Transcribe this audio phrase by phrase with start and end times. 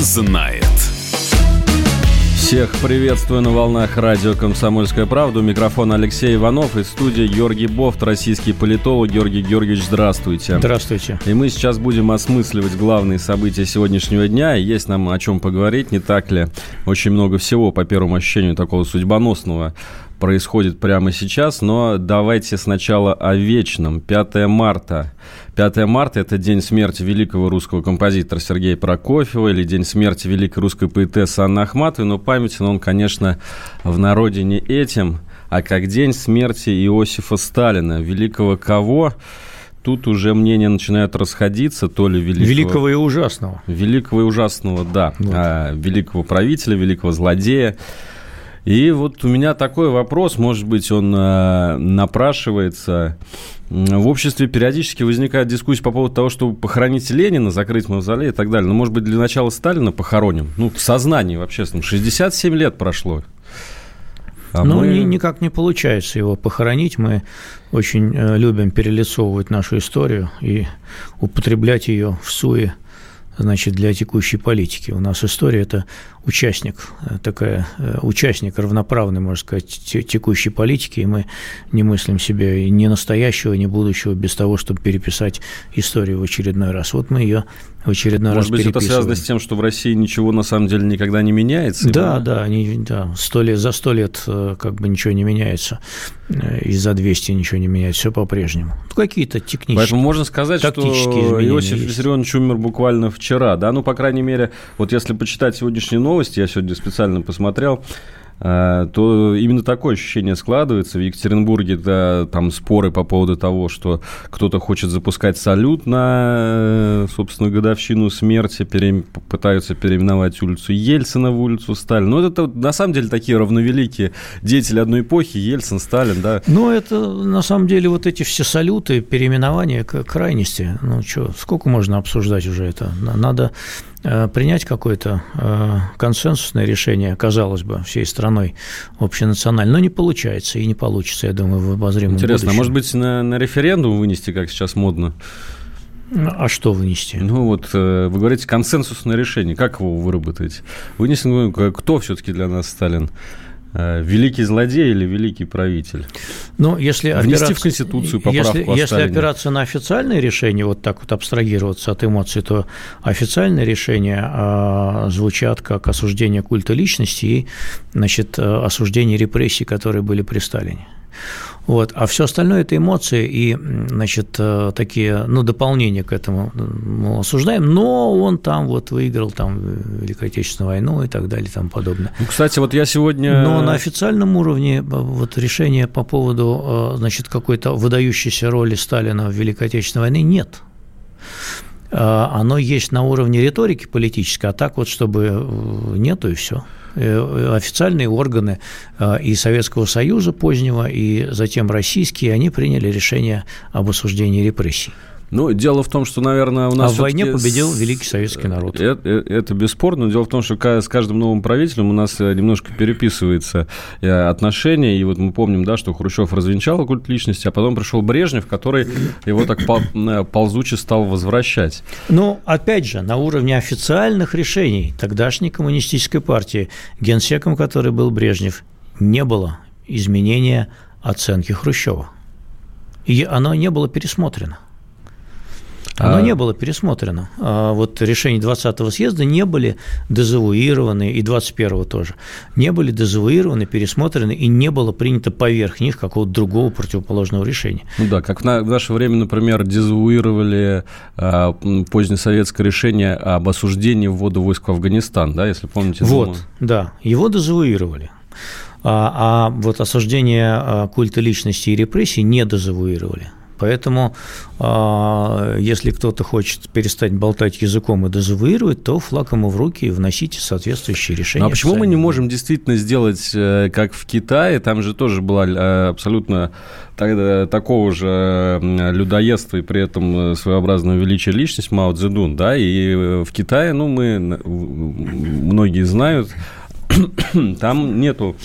[0.00, 0.64] знает.
[2.36, 5.40] Всех приветствую на волнах радио «Комсомольская правда».
[5.40, 9.10] У микрофона Алексей Иванов из студии Георгий Бофт, российский политолог.
[9.10, 10.58] Георгий Георгиевич, здравствуйте.
[10.58, 11.18] Здравствуйте.
[11.26, 14.56] И мы сейчас будем осмысливать главные события сегодняшнего дня.
[14.56, 16.46] И есть нам о чем поговорить, не так ли?
[16.84, 19.74] Очень много всего, по первому ощущению, такого судьбоносного
[20.18, 24.00] происходит прямо сейчас, но давайте сначала о вечном.
[24.00, 25.12] 5 марта.
[25.54, 30.88] 5 марта– это день смерти великого русского композитора Сергея Прокофьева или день смерти великой русской
[30.88, 33.38] поэтессы Анны Ахматовой, но памятен он, конечно,
[33.84, 35.18] в народе не этим,
[35.48, 39.12] а как день смерти Иосифа Сталина, великого кого–
[39.86, 42.48] тут уже мнения начинают расходиться, то ли великого...
[42.48, 43.62] Великого и ужасного.
[43.68, 45.14] Великого и ужасного, да.
[45.20, 45.32] Вот.
[45.32, 47.76] А, великого правителя, великого злодея.
[48.66, 53.16] И вот у меня такой вопрос, может быть, он э, напрашивается.
[53.70, 58.50] В обществе периодически возникает дискуссия по поводу того, чтобы похоронить Ленина, закрыть мавзолей и так
[58.50, 58.66] далее.
[58.66, 60.50] Но, может быть, для начала Сталина похороним?
[60.56, 61.84] Ну, в сознании в общественном.
[61.84, 63.22] 67 лет прошло.
[64.52, 64.88] А ну, мы...
[64.88, 66.98] ни, никак не получается его похоронить.
[66.98, 67.22] Мы
[67.70, 70.66] очень э, любим перелицовывать нашу историю и
[71.20, 72.74] употреблять ее в суе
[73.38, 74.90] значит, для текущей политики.
[74.90, 75.84] У нас история– это
[76.26, 76.76] участник,
[77.08, 81.26] э, такая, э, участник равноправный, можно сказать, текущей политики, и мы
[81.72, 85.40] не мыслим себе ни настоящего, ни будущего без того, чтобы переписать
[85.74, 86.92] историю в очередной раз.
[86.92, 87.44] Вот мы ее
[87.84, 90.66] в очередной Может раз быть, это связано с тем, что в России ничего на самом
[90.66, 91.88] деле никогда не меняется?
[91.88, 93.14] Да, да, они, да.
[93.16, 95.78] Сто лет, за сто лет э, как бы ничего не меняется,
[96.62, 98.74] и за 200 ничего не меняется, все по-прежнему.
[98.90, 103.70] Ну, какие-то технические, Поэтому можно сказать, что Иосиф Виссарионович умер буквально вчера, да?
[103.70, 107.82] Ну, по крайней мере, вот если почитать сегодняшние новости, новости, я сегодня специально посмотрел,
[108.40, 110.98] а, то именно такое ощущение складывается.
[110.98, 114.00] В Екатеринбурге да, там споры по поводу того, что
[114.30, 121.74] кто-то хочет запускать салют на, собственно, годовщину смерти, пере, пытаются переименовать улицу Ельцина в улицу
[121.74, 122.08] Сталина.
[122.08, 126.40] Ну, это на самом деле такие равновеликие деятели одной эпохи, Ельцин, Сталин, да.
[126.46, 130.78] Ну, это на самом деле вот эти все салюты, переименования к крайности.
[130.80, 132.90] Ну, что, сколько можно обсуждать уже это?
[133.02, 133.50] Надо Э,
[134.32, 138.54] принять какое-то э, консенсусное решение, казалось бы, всей страной
[138.98, 142.50] общенациональное, но не получается и не получится, я думаю, в обозримом Интересно, будущем.
[142.50, 145.12] а может быть на, на референдум вынести, как сейчас модно?
[146.14, 147.16] А что вынести?
[147.16, 150.62] Ну вот э, вы говорите консенсусное решение, как его выработать?
[150.98, 153.10] Вынести, ну, кто все-таки для нас Сталин?
[153.78, 156.06] Э, великий злодей или великий правитель?
[156.56, 161.00] Ну, если Внести опираться, в Конституцию поправку если, если опираться на официальное решение, вот так
[161.00, 162.66] вот абстрагироваться от эмоций, то
[163.02, 167.46] официальные решения а, звучат как осуждение культа личности и
[167.92, 170.86] значит, э, осуждение репрессий, которые были при Сталине.
[171.66, 171.92] Вот.
[171.94, 173.56] А все остальное– это эмоции и,
[173.88, 179.60] значит, э, такие, ну, дополнения к этому мы осуждаем, но он там вот выиграл там
[180.00, 182.12] Великую Отечественную войну и так далее и тому подобное.
[182.18, 183.42] Ну, кстати, вот я сегодня…
[183.42, 189.32] Но на официальном уровне вот решения по поводу, э, значит, какой-то выдающейся роли Сталина в
[189.32, 195.46] Великой Отечественной войне нет э, оно есть на уровне риторики политической, а так вот, чтобы
[195.96, 196.64] нету и все.
[196.96, 198.58] Э, официальные органы
[198.98, 204.94] э, и Советского Союза позднего, и затем российские, они приняли решение об осуждении репрессий.
[205.30, 206.92] Ну, дело в том, что, наверное, у нас...
[206.92, 208.78] А в войне победил великий советский народ.
[208.78, 210.10] Это, э, это бесспорно.
[210.10, 213.66] Дело в том, что с каждым новым правителем у нас э, немножко переписывается
[214.00, 214.98] э, отношения.
[214.98, 218.86] И вот мы помним, да, что Хрущев развенчал культ личности, а потом пришел Брежнев, который
[219.24, 219.58] его так
[220.30, 221.82] ползуче стал возвращать.
[222.08, 226.68] Ну, опять же, на уровне официальных решений тогдашней коммунистической партии,
[227.00, 228.62] генсеком который был Брежнев,
[229.00, 229.58] не было
[229.88, 230.68] изменения
[231.02, 232.10] оценки Хрущева.
[233.04, 234.58] И оно не было пересмотрено.
[235.98, 236.22] Оно а...
[236.22, 237.30] не было пересмотрено.
[237.38, 239.76] А вот решения 20-го съезда не были
[240.08, 242.14] дезавуированы, и 21-го тоже,
[242.54, 247.82] не были дезавуированы, пересмотрены, и не было принято поверх них какого-то другого противоположного решения.
[247.98, 250.84] Ну да, как в наше время, например, дезавуировали
[251.16, 251.52] а,
[251.90, 256.04] позднесоветское решение об осуждении ввода войск в Афганистан, да, если помните.
[256.04, 256.40] Вот, думаю.
[256.60, 258.10] да, его дезавуировали.
[258.82, 263.28] А, а вот осуждение а, культа личности и репрессий не дезавуировали.
[263.58, 264.14] Поэтому,
[264.58, 269.90] а, если кто-то хочет перестать болтать языком и дезавуировать, то флаг ему в руки и
[269.90, 271.42] вносите соответствующие решения.
[271.42, 274.60] Ну, а почему мы не можем действительно сделать, э, как в Китае?
[274.60, 276.52] Там же тоже была э, абсолютно
[276.96, 283.30] такого же людоедства и при этом э, своеобразного величия личность Мао Цзэдун, да, и в
[283.32, 286.30] Китае, ну, мы, многие знают,
[287.60, 288.36] там нету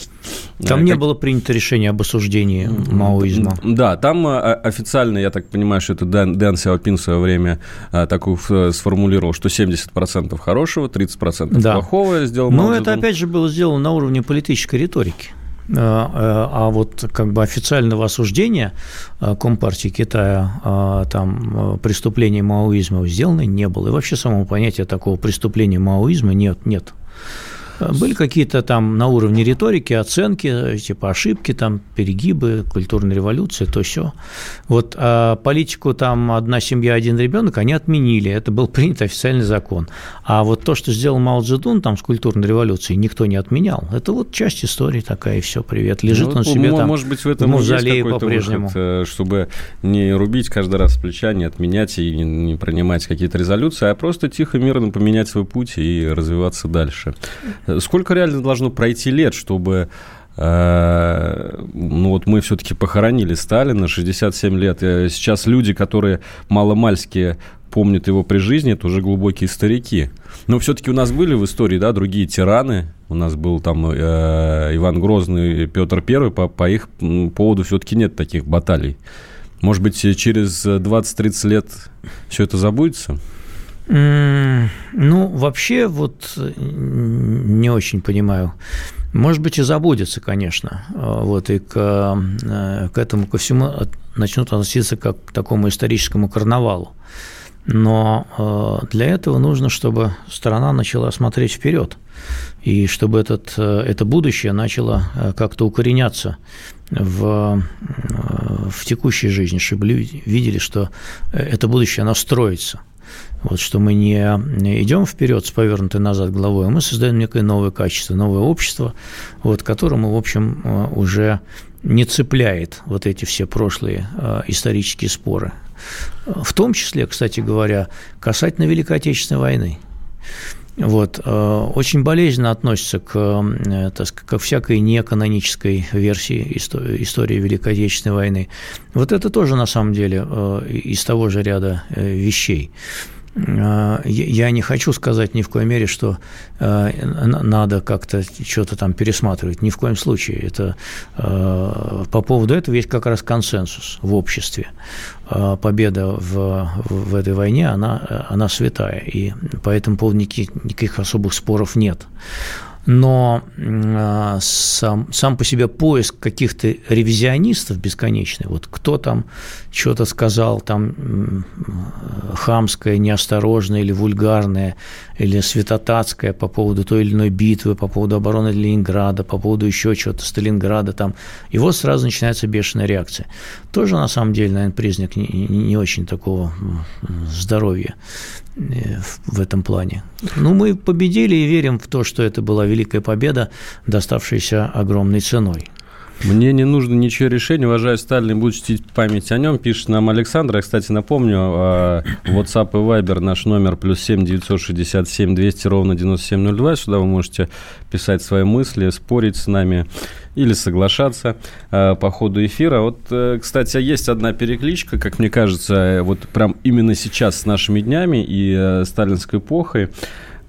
[0.60, 0.88] там как...
[0.88, 3.58] не было принято решение об осуждении маоизма.
[3.64, 7.60] Да, там официально, я так понимаю, что это Дэн, Дэн Сяопин в свое время
[7.92, 8.38] такую
[8.72, 11.74] сформулировал, что 70% хорошего, 30% да.
[11.74, 15.32] плохого сделал Но это, опять же, было сделано на уровне политической риторики.
[15.70, 15.78] Э, э,
[16.52, 18.74] а вот как бы официального осуждения
[19.20, 23.88] э, Компартии Китая там преступлений маоизма сделано не было.
[23.88, 26.94] И вообще самого понятия такого преступления маоизма нет, нет.
[27.90, 34.14] Были какие-то там на уровне риторики оценки, типа ошибки, там перегибы, культурная революция, то все.
[34.68, 38.32] Вот а политику там одна семья, один ребенок, они отменили.
[38.32, 39.88] Это был принят официальный закон.
[40.24, 43.84] А вот то, что сделал Мао Цзэдун там с культурной революцией, никто не отменял.
[43.92, 46.04] Это вот часть истории такая, и все, привет.
[46.04, 48.68] Лежит ну, он себе там может быть, в этом мавзолее по-прежнему.
[48.68, 49.48] Выход, э, чтобы
[49.82, 54.30] не рубить каждый раз плеча, не отменять и не, не принимать какие-то резолюции, а просто
[54.30, 57.16] тихо, мирно поменять свой путь и развиваться дальше.
[57.80, 59.90] Сколько реально должно пройти лет, чтобы
[60.38, 64.80] э, ну вот мы все-таки похоронили Сталина, 67 лет.
[64.80, 66.20] Сейчас люди, которые
[66.50, 67.38] маломальски
[67.72, 70.10] помнят его при жизни, это уже глубокие старики.
[70.48, 72.94] Но все-таки у нас были в истории, да, другие тираны.
[73.10, 76.32] У нас был там э, Иван Грозный, Петр Первый.
[76.32, 76.90] По, по их
[77.36, 78.98] поводу все-таки нет таких баталий.
[79.62, 81.66] Может быть, через 20-30 лет
[82.30, 83.18] все это забудется?
[83.94, 88.54] Ну, вообще, вот не очень понимаю.
[89.12, 90.86] Может быть, и забудется, конечно.
[90.94, 93.74] Вот, и к, э, к этому, ко всему
[94.16, 96.94] начнут относиться как к такому историческому карнавалу.
[97.66, 101.98] Но э, для этого нужно, чтобы страна начала смотреть вперед,
[102.64, 105.04] и чтобы этот, э, это будущее начало
[105.36, 106.38] как-то укореняться
[106.90, 107.62] в,
[108.70, 110.90] в текущей жизни, чтобы люди видели, что
[111.34, 112.80] это будущее, оно строится–
[113.44, 114.22] вот, что мы не
[114.82, 118.94] идем вперед с повернутой назад головой, а мы создаем некое новое качество, новое общество,
[119.44, 121.40] вот, которому, в общем, э, уже
[121.84, 125.54] не цепляет вот эти все прошлые э, исторические споры.
[126.28, 127.88] В том числе, кстати говоря,
[128.20, 129.80] касательно Великой Отечественной войны.
[130.78, 131.30] Вот, э,
[131.76, 133.14] очень болезненно относится к,
[133.96, 138.50] так сказать, ко всякой неканонической версии истории Великой Отечественной войны.
[138.94, 140.20] Вот это тоже, на самом деле,
[140.70, 142.72] из того же ряда вещей.
[143.36, 146.18] А, я не хочу сказать ни в коей мере, что
[146.60, 149.62] а, надо как-то что-то там пересматривать.
[149.62, 150.40] Ни в коем случае.
[150.40, 150.76] Это,
[151.16, 154.68] а, по поводу этого есть как раз консенсус в обществе.
[155.62, 159.00] Победа в, в этой войне, она, она святая.
[159.00, 162.06] И по этому поводу никаких, никаких особых споров нет
[162.86, 169.26] но э, сам, сам по себе поиск каких-то ревизионистов бесконечный, вот кто там
[169.72, 171.46] что-то сказал, там
[172.34, 174.76] хамское, неосторожное или вульгарное,
[175.18, 179.96] или святотатское по поводу той или иной битвы, по поводу обороны Ленинграда, по поводу еще
[179.96, 181.14] чего-то, Сталинграда там,
[181.52, 183.28] и вот сразу начинается бешеная реакция.
[183.72, 186.52] Тоже, на самом деле, наверное, признак не, не очень такого
[187.28, 187.96] здоровья
[188.56, 190.04] в этом плане.
[190.36, 193.50] Ну, мы победили и верим в то, что это была великая победа,
[193.88, 195.70] доставшаяся огромной ценой.
[196.24, 200.58] Мне не нужно ничего решения, уважаю Сталин, буду чтить память о нем, пишет нам Александр.
[200.58, 206.76] Я, кстати, напомню, а, WhatsApp и Viber наш номер плюс 7 967 200 ровно 9702.
[206.76, 207.50] Сюда вы можете
[207.92, 209.88] писать свои мысли, спорить с нами
[210.36, 211.38] или соглашаться
[211.72, 212.80] э, по ходу эфира.
[212.80, 217.82] Вот, э, кстати, есть одна перекличка, как мне кажется, вот прям именно сейчас с нашими
[217.82, 219.90] днями и э, сталинской эпохой.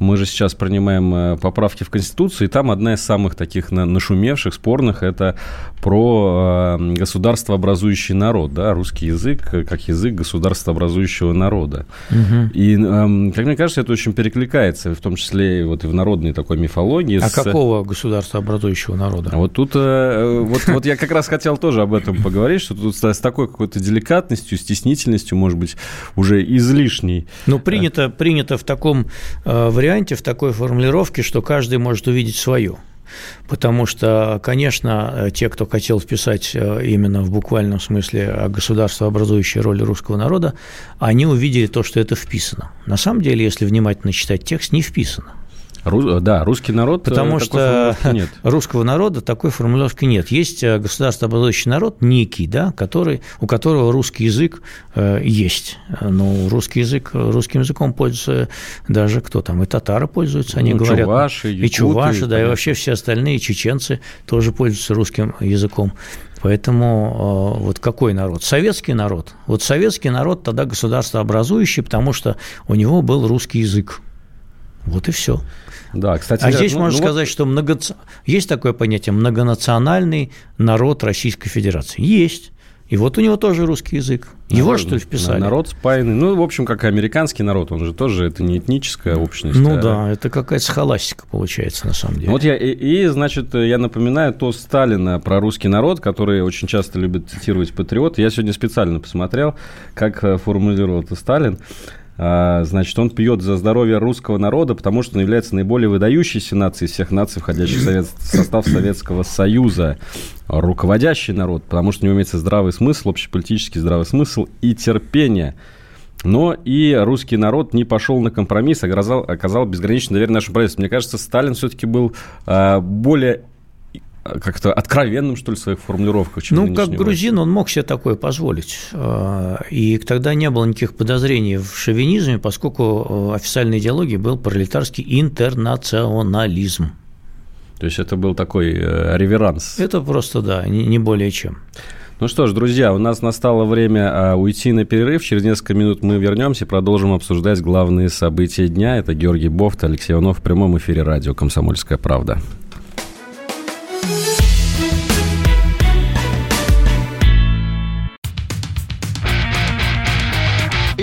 [0.02, 4.52] Мы же сейчас принимаем э, поправки в Конституцию, и там одна из самых таких нашумевших,
[4.52, 5.36] спорных, это
[5.80, 11.86] про э, государствообразующий народ, да, русский язык как язык государствообразующего народа.
[12.10, 12.50] Угу.
[12.52, 16.32] И, эм, как мне кажется, это очень перекликается, в том числе вот и в народной
[16.32, 17.20] такой мифологии.
[17.20, 17.32] А с...
[17.32, 19.30] какого государствообразующего народа?
[19.32, 22.74] А вот тут, э, вот, вот я как раз хотел тоже об этом поговорить, что
[22.74, 25.76] тут с такой какой-то деликатностью, стеснительностью, может быть,
[26.16, 27.28] уже излишней.
[27.46, 29.06] Ну, принято, принято в таком
[29.44, 32.76] варианте, варианте, в такой формулировке, что каждый может увидеть свое.
[33.46, 39.82] Потому что, конечно, те, кто хотел вписать э, именно в буквальном смысле о государствообразующей роли
[39.82, 40.54] русского народа,
[40.98, 42.70] они увидели то, что это вписано.
[42.86, 45.34] На самом деле, если внимательно читать текст, не вписано.
[45.84, 47.06] Ру, да, русский народ.
[47.08, 48.28] Э, Потому что нет.
[48.44, 50.28] русского народа такой формулировки нет.
[50.30, 54.62] Есть э, государствообразующий народ некий, да, который, у которого русский язык
[54.94, 55.78] э, есть.
[56.00, 58.48] Но русский язык, русским языком пользуются
[58.86, 61.06] даже кто там, и татары пользуются, они ну, говорят.
[61.06, 65.92] Чуваши, якуты, и чуваши, да, и вообще все остальные чеченцы тоже пользуются русским языком.
[66.42, 68.42] Поэтому вот какой народ?
[68.42, 69.34] Советский народ.
[69.46, 72.36] Вот советский народ тогда государство образующий, потому что
[72.66, 74.00] у него был русский язык.
[74.86, 75.40] Вот и все.
[75.94, 76.42] Да, кстати.
[76.44, 77.32] А здесь ну, можно ну, сказать, вот...
[77.32, 77.78] что много...
[78.26, 82.02] есть такое понятие многонациональный народ Российской Федерации.
[82.02, 82.52] Есть.
[82.88, 84.28] И вот у него тоже русский язык.
[84.50, 85.40] Его, народ, что ли, вписали?
[85.40, 86.12] Народ спаянный.
[86.12, 87.72] Ну, в общем, как и американский народ.
[87.72, 89.58] Он же тоже, это не этническая общность.
[89.58, 89.80] Ну а...
[89.80, 92.30] да, это какая-то схоластика получается, на самом деле.
[92.30, 96.98] Вот я, и, и, значит, я напоминаю то Сталина про русский народ, который очень часто
[96.98, 98.18] любит цитировать патриот.
[98.18, 99.54] Я сегодня специально посмотрел,
[99.94, 101.60] как э, формулировал это Сталин.
[102.18, 106.88] А, значит, он пьет за здоровье русского народа, потому что он является наиболее выдающейся нацией
[106.88, 109.98] из всех наций, входящих в, совет, состав Советского Союза.
[110.48, 115.54] Руководящий народ, потому что у него имеется здравый смысл, общеполитический здравый смысл и терпение.
[116.24, 120.82] Но и русский народ не пошел на компромисс, оказал, оказал безграничное доверие нашему правительству.
[120.82, 122.14] Мне кажется, Сталин все-таки был
[122.46, 123.42] э, более
[124.22, 126.44] как-то откровенным, что ли, в своих формулировках.
[126.50, 128.78] Ну, как грузин, он мог себе такое позволить.
[128.92, 136.90] А, и тогда не было никаких подозрений в шовинизме, поскольку официальной идеологией был пролетарский интернационализм.
[137.78, 139.80] То есть это был такой э, реверанс.
[139.80, 141.58] Это просто, да, не более чем.
[142.22, 145.24] Ну что ж, друзья, у нас настало время а, уйти на перерыв.
[145.24, 148.98] Через несколько минут мы вернемся и продолжим обсуждать главные события дня.
[148.98, 152.38] Это Георгий Бофт, Алексей Иванов в прямом эфире радио «Комсомольская правда».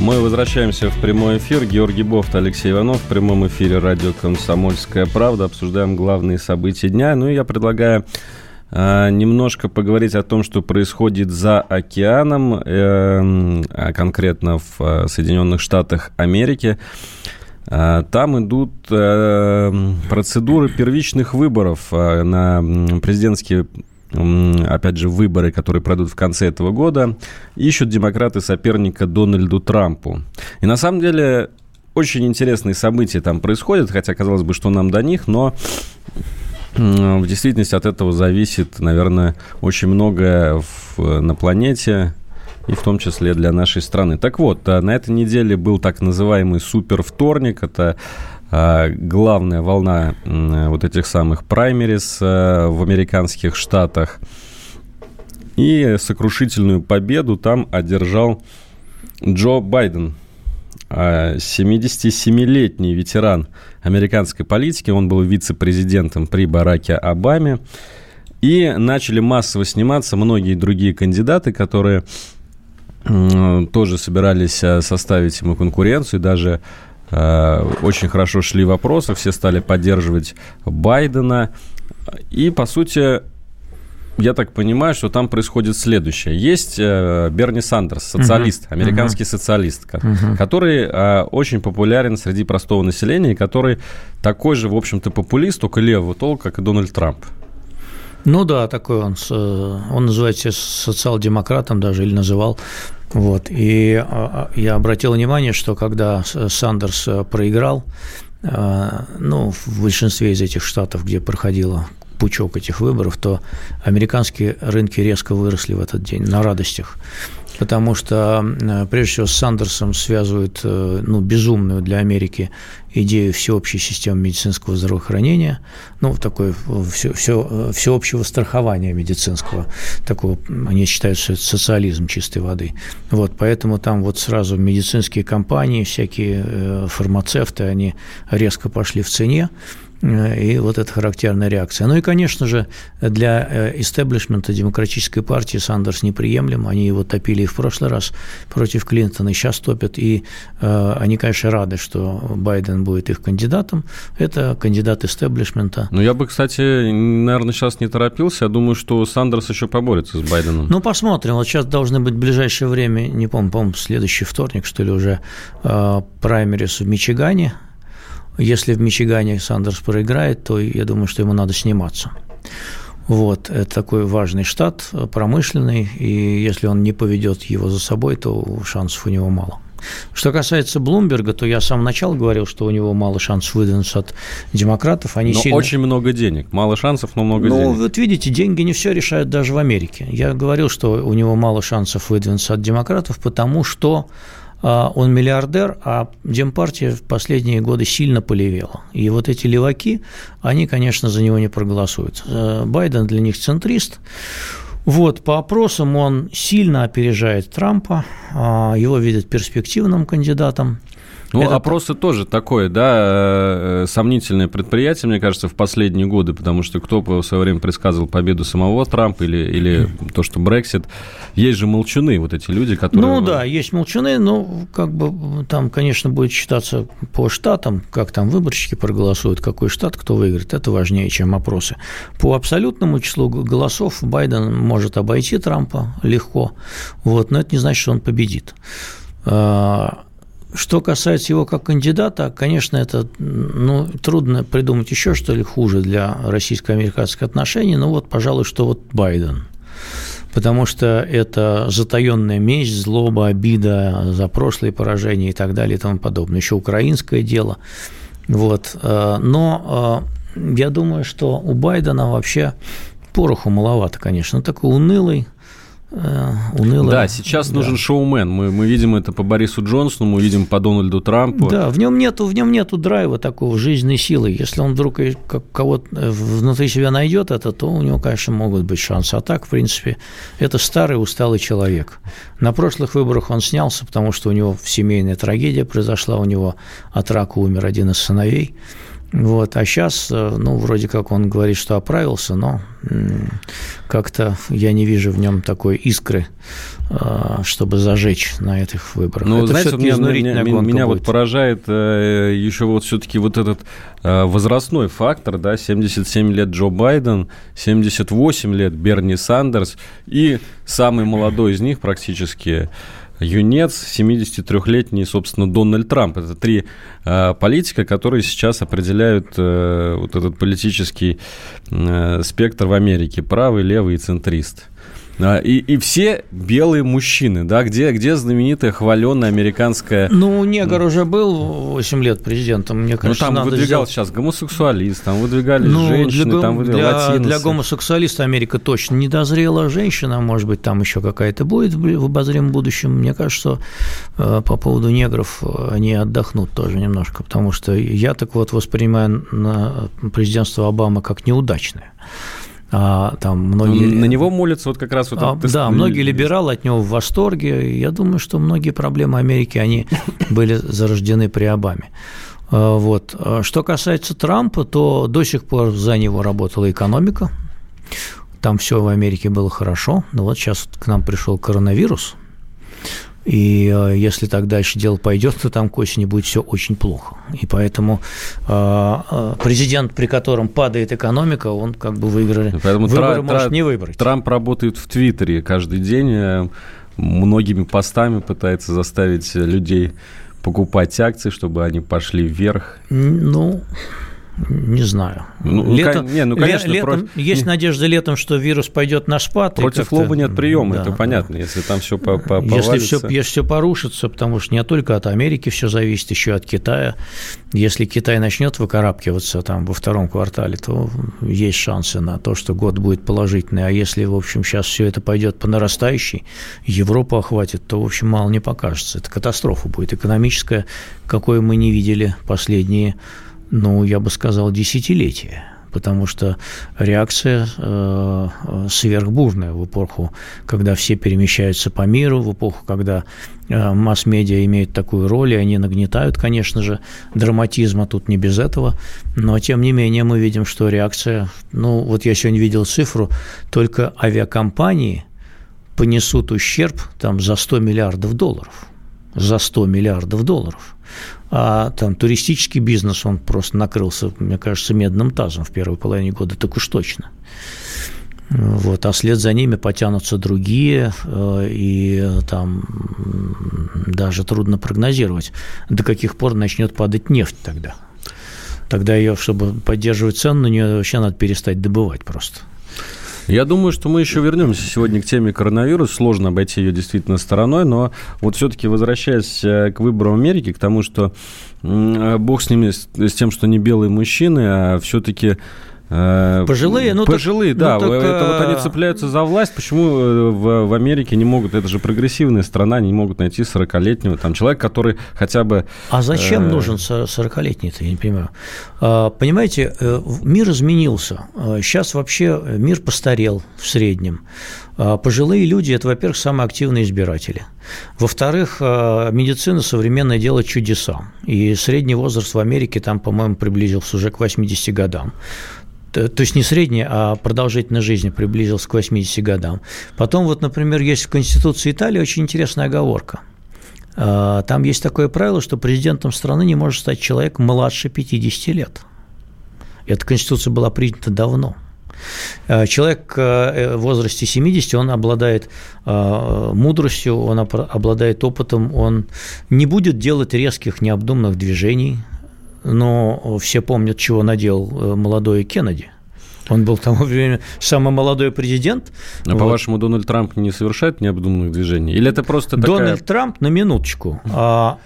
[0.00, 1.66] Мы возвращаемся в прямой эфир.
[1.66, 5.44] Георгий Бофт, Алексей Иванов в прямом эфире радио «Комсомольская правда».
[5.44, 7.14] Обсуждаем главные события дня.
[7.14, 8.06] Ну и я предлагаю
[8.70, 15.60] э, немножко поговорить о том, что происходит за океаном, э, а конкретно в э, Соединенных
[15.60, 16.78] Штатах Америки.
[17.66, 18.72] Там идут
[20.08, 22.64] процедуры первичных выборов на
[23.00, 23.66] президентские
[24.12, 27.16] опять же, выборы, которые пройдут в конце этого года,
[27.56, 30.22] ищут демократы соперника Дональду Трампу.
[30.60, 31.50] И на самом деле
[31.94, 35.54] очень интересные события там происходят, хотя казалось бы, что нам до них, но
[36.74, 40.62] в действительности от этого зависит, наверное, очень многое
[40.96, 42.14] в, на планете,
[42.68, 44.18] и в том числе для нашей страны.
[44.18, 47.62] Так вот, а, на этой неделе был так называемый супер вторник.
[47.62, 47.96] Это
[48.50, 54.18] главная волна вот этих самых праймерис а, в американских штатах.
[55.56, 58.42] И сокрушительную победу там одержал
[59.22, 60.14] Джо Байден,
[60.88, 63.46] 77-летний ветеран
[63.82, 64.90] американской политики.
[64.90, 67.58] Он был вице-президентом при Бараке Обаме.
[68.40, 72.02] И начали массово сниматься многие другие кандидаты, которые
[73.02, 76.58] тоже собирались э, составить ему конкуренцию, даже э,
[77.10, 81.50] очень хорошо шли вопросы, все стали поддерживать Байдена.
[82.30, 83.20] И, по сути,
[84.20, 86.36] я так понимаю, что там происходит следующее.
[86.36, 88.74] Есть э, Берни Сандерс, социалист, uh-huh.
[88.74, 89.26] американский uh-huh.
[89.26, 90.36] социалист, uh-huh.
[90.36, 93.78] который э, очень популярен среди простого населения, который
[94.22, 97.24] такой же, в общем-то, популист, только левого толка, как и Дональд Трамп.
[98.24, 99.16] Ну да, такой он.
[99.30, 102.58] Он называет себя социал-демократом даже, или называл.
[103.12, 103.50] Вот.
[103.50, 107.84] И а, а, я обратил внимание, что когда Сандерс э, проиграл,
[108.42, 108.88] э,
[109.18, 111.86] ну, в большинстве из этих штатов, где проходило
[112.18, 113.40] пучок этих выборов, то
[113.84, 116.96] американские рынки резко выросли в этот день на радостях
[117.60, 122.50] потому что, э, прежде всего, с Сандерсом связывают э, ну, безумную для Америки
[122.94, 125.60] идею всеобщей системы медицинского здравоохранения,
[126.00, 126.54] ну, такое
[126.90, 129.66] все, все, всеобщего страхования медицинского,
[130.06, 132.72] такого, они считают, что это социализм чистой воды.
[133.10, 137.94] Вот, поэтому там вот сразу медицинские компании, всякие э, фармацевты, они
[138.30, 141.86] резко пошли в цене, Э, и вот это характерная реакция.
[141.86, 142.66] Ну и, конечно же,
[143.00, 146.66] для э, истеблишмента демократической партии Сандерс неприемлем.
[146.66, 148.12] Они его топили и в прошлый раз
[148.48, 149.98] против Клинтона, и сейчас топят.
[149.98, 150.24] И
[150.60, 153.84] э, они, конечно, рады, что Байден будет их кандидатом.
[154.18, 155.88] Это кандидат истеблишмента.
[155.90, 158.46] Ну, я бы, кстати, наверное, сейчас не торопился.
[158.46, 160.66] Я думаю, что Сандерс еще поборется с Байденом.
[160.70, 161.34] Ну, посмотрим.
[161.34, 165.20] Вот сейчас должны быть в ближайшее время, не помню, по-моему, следующий вторник, что ли, уже
[165.62, 167.52] э, праймерис в Мичигане–
[168.38, 172.10] если в Мичигане Сандерс проиграет, то я думаю, что ему надо сниматься.
[173.08, 178.60] Вот, это такой важный штат, промышленный, и если он не поведет его за собой, то
[178.64, 179.58] шансов у него мало.
[180.12, 184.00] Что касается Блумберга, то я с самого начала говорил, что у него мало шансов выдвинуться
[184.00, 184.14] от
[184.52, 185.16] демократов.
[185.16, 185.56] Они но сильно...
[185.56, 186.52] очень много денег.
[186.52, 187.78] Мало шансов, но много ну, денег.
[187.78, 190.06] вот видите, деньги не все решают даже в Америке.
[190.10, 194.08] Я говорил, что у него мало шансов выдвинуться от демократов, потому что
[194.62, 198.82] он миллиардер, а Демпартия в последние годы сильно полевела.
[198.92, 200.02] И вот эти леваки,
[200.42, 202.22] они, конечно, за него не проголосуют.
[202.26, 204.00] Э, Байден для них центрист.
[204.84, 210.80] Вот, по опросам он сильно опережает Трампа, а, его видят перспективным кандидатом.
[211.32, 216.62] Ну, это опросы тоже такое, да, э, сомнительное предприятие, мне кажется, в последние годы, потому
[216.62, 220.86] что кто в свое время предсказывал победу самого Трампа или, или то, что Брексит,
[221.36, 223.06] есть же молчуны, вот эти люди, которые...
[223.06, 228.28] Ну да, есть молчуны, но как бы там, конечно, будет считаться по штатам, как там
[228.28, 231.76] выборщики проголосуют, какой штат, кто выиграет, это важнее, чем опросы.
[232.18, 236.52] По абсолютному числу голосов Байден может обойти Трампа легко,
[237.04, 238.54] вот, но это не значит, что он победит.
[240.54, 246.16] Что касается его как кандидата, конечно, это ну, трудно придумать еще что ли хуже для
[246.24, 249.44] российско-американских отношений, но вот, пожалуй, что вот Байден.
[250.34, 255.98] Потому что это затаенная месть, злоба, обида за прошлые поражения и так далее и тому
[255.98, 256.38] подобное.
[256.38, 257.58] Еще украинское дело.
[258.28, 258.76] Вот.
[258.82, 260.04] Э, но
[260.36, 262.54] э, я думаю, что у Байдена вообще
[263.12, 264.38] пороху маловато, конечно.
[264.38, 265.26] Он такой унылый,
[265.90, 266.90] уныло.
[266.90, 267.56] Да, сейчас да.
[267.56, 268.30] нужен шоумен.
[268.30, 271.48] Мы, мы видим это по Борису Джонсону, мы видим по Дональду Трампу.
[271.48, 274.30] Да, в нем нету, в нем нету драйва такого жизненной силы.
[274.30, 275.00] Если он вдруг
[275.52, 279.14] кого-то э, внутри себя найдет это, то у него, конечно, могут быть шансы.
[279.14, 279.96] А так, в принципе,
[280.38, 282.00] это старый усталый человек.
[282.38, 286.54] На прошлых выборах он снялся, потому что у него семейная трагедия произошла, у него
[286.92, 288.54] от рака умер один из сыновей.
[289.12, 292.60] Вот, а сейчас, э, ну, вроде как он говорит, что оправился, но
[293.88, 296.26] как-то я не вижу в нем такой искры,
[296.90, 299.28] э, чтобы зажечь на этих выборах.
[299.28, 303.60] Ну, Это знаете, меня, меня, меня вот поражает э, еще вот все-таки вот этот
[304.02, 311.60] возрастной фактор, да, 77 лет Джо Байден, 78 лет Берни Сандерс и самый молодой из
[311.60, 312.70] них практически
[313.20, 316.18] юнец, 73-летний, собственно, Дональд Трамп.
[316.18, 316.64] Это три
[317.04, 321.18] э, политика, которые сейчас определяют э, вот этот политический
[321.70, 323.22] э, спектр в Америке.
[323.22, 324.64] Правый, левый и центрист.
[324.64, 324.79] А,
[325.38, 330.08] и, и все белые мужчины, да, где, где знаменитая хваленая американская...
[330.10, 331.34] Ну, негр уже был
[331.72, 333.88] 8 лет президентом, мне кажется, Ну, там выдвигал сделать...
[333.90, 339.08] сейчас гомосексуалист, там выдвигали ну, женщины, для, там выдвигали для, для гомосексуалиста Америка точно не
[339.08, 342.92] дозрела женщина, может быть, там еще какая-то будет в обозримом будущем.
[342.98, 343.60] Мне кажется, что
[344.18, 349.88] э, по поводу негров они отдохнут тоже немножко, потому что я так вот воспринимаю на
[350.12, 351.92] президентство Обамы как неудачное.
[352.72, 353.86] А, там многие...
[353.86, 355.20] На него молятся вот как раз вот...
[355.22, 357.78] А, да, многие либералы от него в восторге.
[357.78, 359.86] Я думаю, что многие проблемы Америки, они
[360.30, 361.90] были зарождены при Обаме.
[362.50, 363.14] А, вот.
[363.18, 367.30] А что касается Трампа, то до сих пор за него работала экономика.
[368.40, 370.04] Там все в Америке было хорошо.
[370.12, 372.14] Но вот сейчас к нам пришел коронавирус.
[373.24, 377.16] И э, если так дальше дело пойдет, то там к осени будет все очень плохо.
[377.40, 378.00] И поэтому
[378.48, 382.58] э, э, президент, при котором падает экономика, он как бы выиграли.
[382.62, 383.96] Поэтому Выборы Тра- может не выбрать.
[383.96, 386.50] Трамп работает в Твиттере каждый день,
[386.96, 389.92] многими постами пытается заставить людей
[390.42, 392.78] покупать акции, чтобы они пошли вверх.
[392.88, 393.62] Ну,
[394.48, 395.26] не знаю.
[395.44, 397.16] Ну, ну летом, не, ну, конечно, летом, против...
[397.16, 399.56] есть надежда летом, что вирус пойдет на спад.
[399.56, 401.40] Против лоба нет приема, да, это понятно, да.
[401.40, 405.06] если там все по -по если все, если все порушится, потому что не только от
[405.06, 406.96] Америки все зависит, еще от Китая.
[407.52, 410.88] Если Китай начнет выкарабкиваться там во втором квартале, то
[411.20, 413.66] есть шансы на то, что год будет положительный.
[413.66, 416.24] А если, в общем, сейчас все это пойдет по нарастающей,
[416.64, 418.98] Европу охватит, то, в общем, мало не покажется.
[418.98, 420.66] Это катастрофа будет экономическая,
[421.06, 422.94] какой мы не видели последние
[423.50, 425.44] ну, я бы сказал, десятилетия.
[425.72, 426.36] потому что
[426.78, 428.28] реакция э,
[428.68, 430.12] сверхбурная в эпоху,
[430.46, 433.04] когда все перемещаются по миру, в эпоху, когда
[433.48, 436.80] э, масс-медиа имеют такую роль, и они нагнетают, конечно же,
[437.14, 438.74] драматизма, тут не без этого,
[439.16, 443.08] но тем не менее мы видим, что реакция, ну вот я сегодня видел цифру,
[443.50, 445.04] только авиакомпании
[445.76, 448.66] понесут ущерб там за 100 миллиардов долларов,
[449.14, 450.76] за 100 миллиардов долларов
[451.30, 456.36] а там туристический бизнес, он просто накрылся, мне кажется, медным тазом в первой половине года,
[456.36, 457.10] так уж точно.
[458.30, 462.64] Вот, а след за ними потянутся другие, э, и там
[463.86, 465.32] даже трудно прогнозировать,
[465.68, 467.74] до каких пор начнет падать нефть тогда.
[468.68, 472.40] Тогда ее, чтобы поддерживать цену, на нее вообще надо перестать добывать просто.
[473.30, 475.94] Я думаю, что мы еще вернемся сегодня к теме коронавируса.
[475.94, 480.82] Сложно обойти ее действительно стороной, но вот все-таки возвращаясь э, к выборам Америки, к тому,
[480.82, 481.12] что
[481.62, 487.52] бог с ними, с тем, что не белые мужчины, а все-таки Э, пожилые, ну Пожилые,
[487.54, 487.86] так, да.
[487.86, 489.54] Ну, так, это вот они э, цепляются за власть.
[489.54, 493.42] Почему э, в, в Америке не могут, это же прогрессивная страна, они не могут найти
[493.42, 495.66] 40-летнего там человека, который хотя бы...
[495.90, 496.50] А зачем э...
[496.50, 498.30] нужен 40-летний-то, я не понимаю.
[498.80, 499.74] А, понимаете,
[500.22, 501.22] мир изменился.
[501.60, 504.20] Сейчас вообще мир постарел в среднем.
[504.76, 507.42] А, пожилые люди– это, во-первых, самые активные избиратели.
[507.98, 511.12] Во-вторых, медицина современная делает чудеса.
[511.26, 515.12] И средний возраст в Америке там, по-моему, приблизился уже к 80 годам
[515.92, 519.60] то есть не средняя, а продолжительность жизни приблизилась к 80 годам.
[519.96, 523.20] Потом вот, например, есть в Конституции Италии очень интересная оговорка.
[523.96, 528.80] А, там есть такое правило, что президентом страны не может стать человек младше 50 лет.
[529.86, 531.56] Эта Конституция была принята давно.
[532.46, 535.50] А, человек э, в возрасте 70, он обладает
[535.84, 539.06] мудростью, он обладает опытом, он
[539.48, 541.98] не будет делать резких, необдуманных движений,
[542.64, 545.90] но все помнят, чего надел э, молодой Кеннеди.
[546.48, 548.92] Он был в тому время самый молодой президент.
[549.26, 549.38] А вот.
[549.38, 551.92] по-вашему, Дональд Трамп не совершает необдуманных движений?
[551.92, 552.78] Или это просто такая...
[552.78, 554.78] Дональд Трамп, на минуточку, а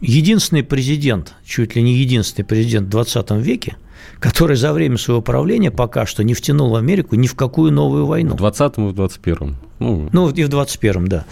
[0.00, 3.76] единственный президент, чуть ли не единственный президент в 20 веке,
[4.18, 8.36] который за время своего правления пока что не втянул Америку ни в какую новую войну.
[8.36, 9.56] В 20-м и в 21-м.
[9.78, 11.26] Ну, ну, и в 21-м, да.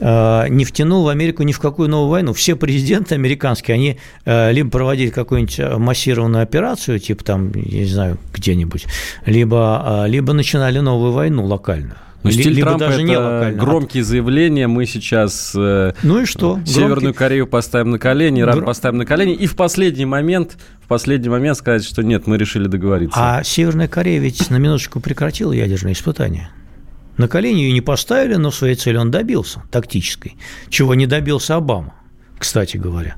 [0.00, 2.32] А, не втянул в Америку ни в какую новую войну.
[2.34, 8.18] Все президенты американские, они а, либо проводили какую-нибудь массированную операцию, типа там, я не знаю,
[8.34, 8.86] где-нибудь,
[9.24, 11.96] либо, а, либо начинали новую войну локальную.
[12.26, 14.66] Но стиль Либо Трампа даже это не громкие заявления.
[14.66, 16.60] Мы сейчас э, ну и что?
[16.64, 17.18] Северную Громкий...
[17.18, 18.66] Корею поставим на колени, Иран Гр...
[18.66, 19.34] поставим на колени.
[19.34, 23.18] И в последний момент, в последний момент сказать, что нет, мы решили договориться.
[23.20, 26.50] А Северная Корея ведь на минуточку прекратила ядерные испытания.
[27.16, 30.36] На колени ее не поставили, но своей цели он добился, тактической,
[30.68, 31.94] чего не добился Обама
[32.38, 33.16] кстати говоря.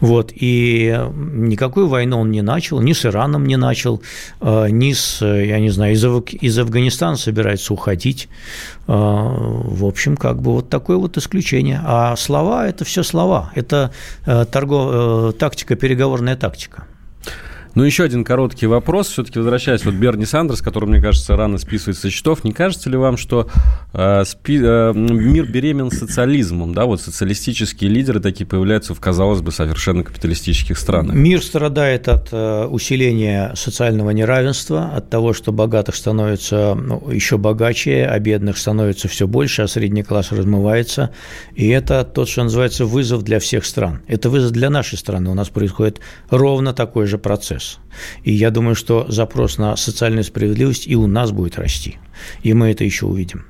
[0.00, 4.02] Вот, и никакую войну он не начал, ни с Ираном не начал,
[4.40, 6.04] э, ни с, я не знаю, из,
[6.40, 8.28] из Афганистана собирается уходить.
[8.86, 11.80] Э, в общем, как бы вот такое вот исключение.
[11.84, 13.90] А слова– это все слова, это
[14.26, 16.84] э, торгов, тактика, переговорная тактика.
[17.74, 19.08] Ну, еще один короткий вопрос.
[19.08, 22.96] Все-таки возвращаясь, вот Берни Сандерс, который, мне кажется, рано списывается со счетов, не кажется ли
[22.96, 23.48] вам, что
[23.92, 26.72] э, спи, э, мир беремен социализмом?
[26.72, 31.16] Да, вот социалистические лидеры такие появляются в, казалось бы, совершенно капиталистических странах.
[31.16, 38.04] Мир страдает от э, усиления социального неравенства, от того, что богатых становится ну, еще богаче,
[38.04, 41.10] а бедных становится все больше, а средний класс размывается.
[41.56, 44.02] И это тот, что называется, вызов для всех стран.
[44.06, 45.28] Это вызов для нашей страны.
[45.30, 47.78] У нас происходит ровно такой же процесс прогресс.
[48.22, 51.98] И я думаю, что запрос на социальную справедливость и у нас будет расти.
[52.42, 53.44] И мы это еще увидим.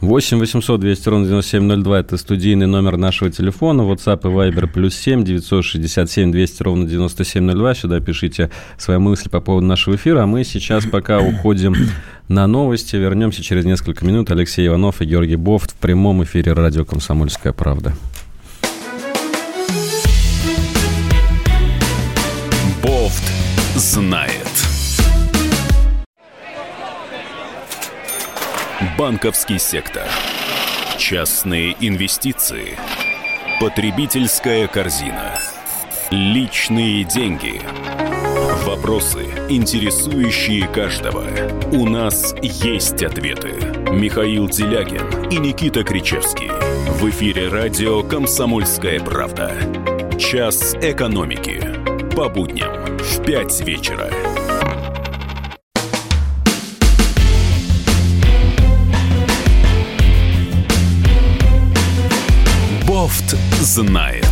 [0.00, 3.82] 8 800 200 ровно 9702– это студийный номер нашего телефона.
[3.82, 7.74] WhatsApp и Viber плюс 7 967 200 ровно 9702.
[7.74, 10.22] Сюда пишите свои мысли по поводу нашего эфира.
[10.22, 11.74] А мы сейчас пока уходим
[12.28, 12.96] на новости.
[12.96, 14.30] Вернемся через несколько минут.
[14.30, 17.94] Алексей Иванов и Георгий Бофт в прямом эфире радио «Комсомольская правда».
[23.76, 24.48] Знает.
[28.96, 30.04] Банковский сектор.
[30.98, 32.78] Частные инвестиции.
[33.60, 35.38] Потребительская корзина.
[36.10, 37.60] Личные деньги.
[38.64, 41.24] Вопросы, интересующие каждого.
[41.72, 43.52] У нас есть ответы.
[43.90, 46.50] Михаил Делягин и Никита Кричевский.
[46.98, 49.54] В эфире радио «Комсомольская правда».
[50.18, 51.62] Час экономики.
[52.16, 52.75] По будням
[53.06, 54.10] в 5 вечера.
[62.86, 64.24] Бофт знает.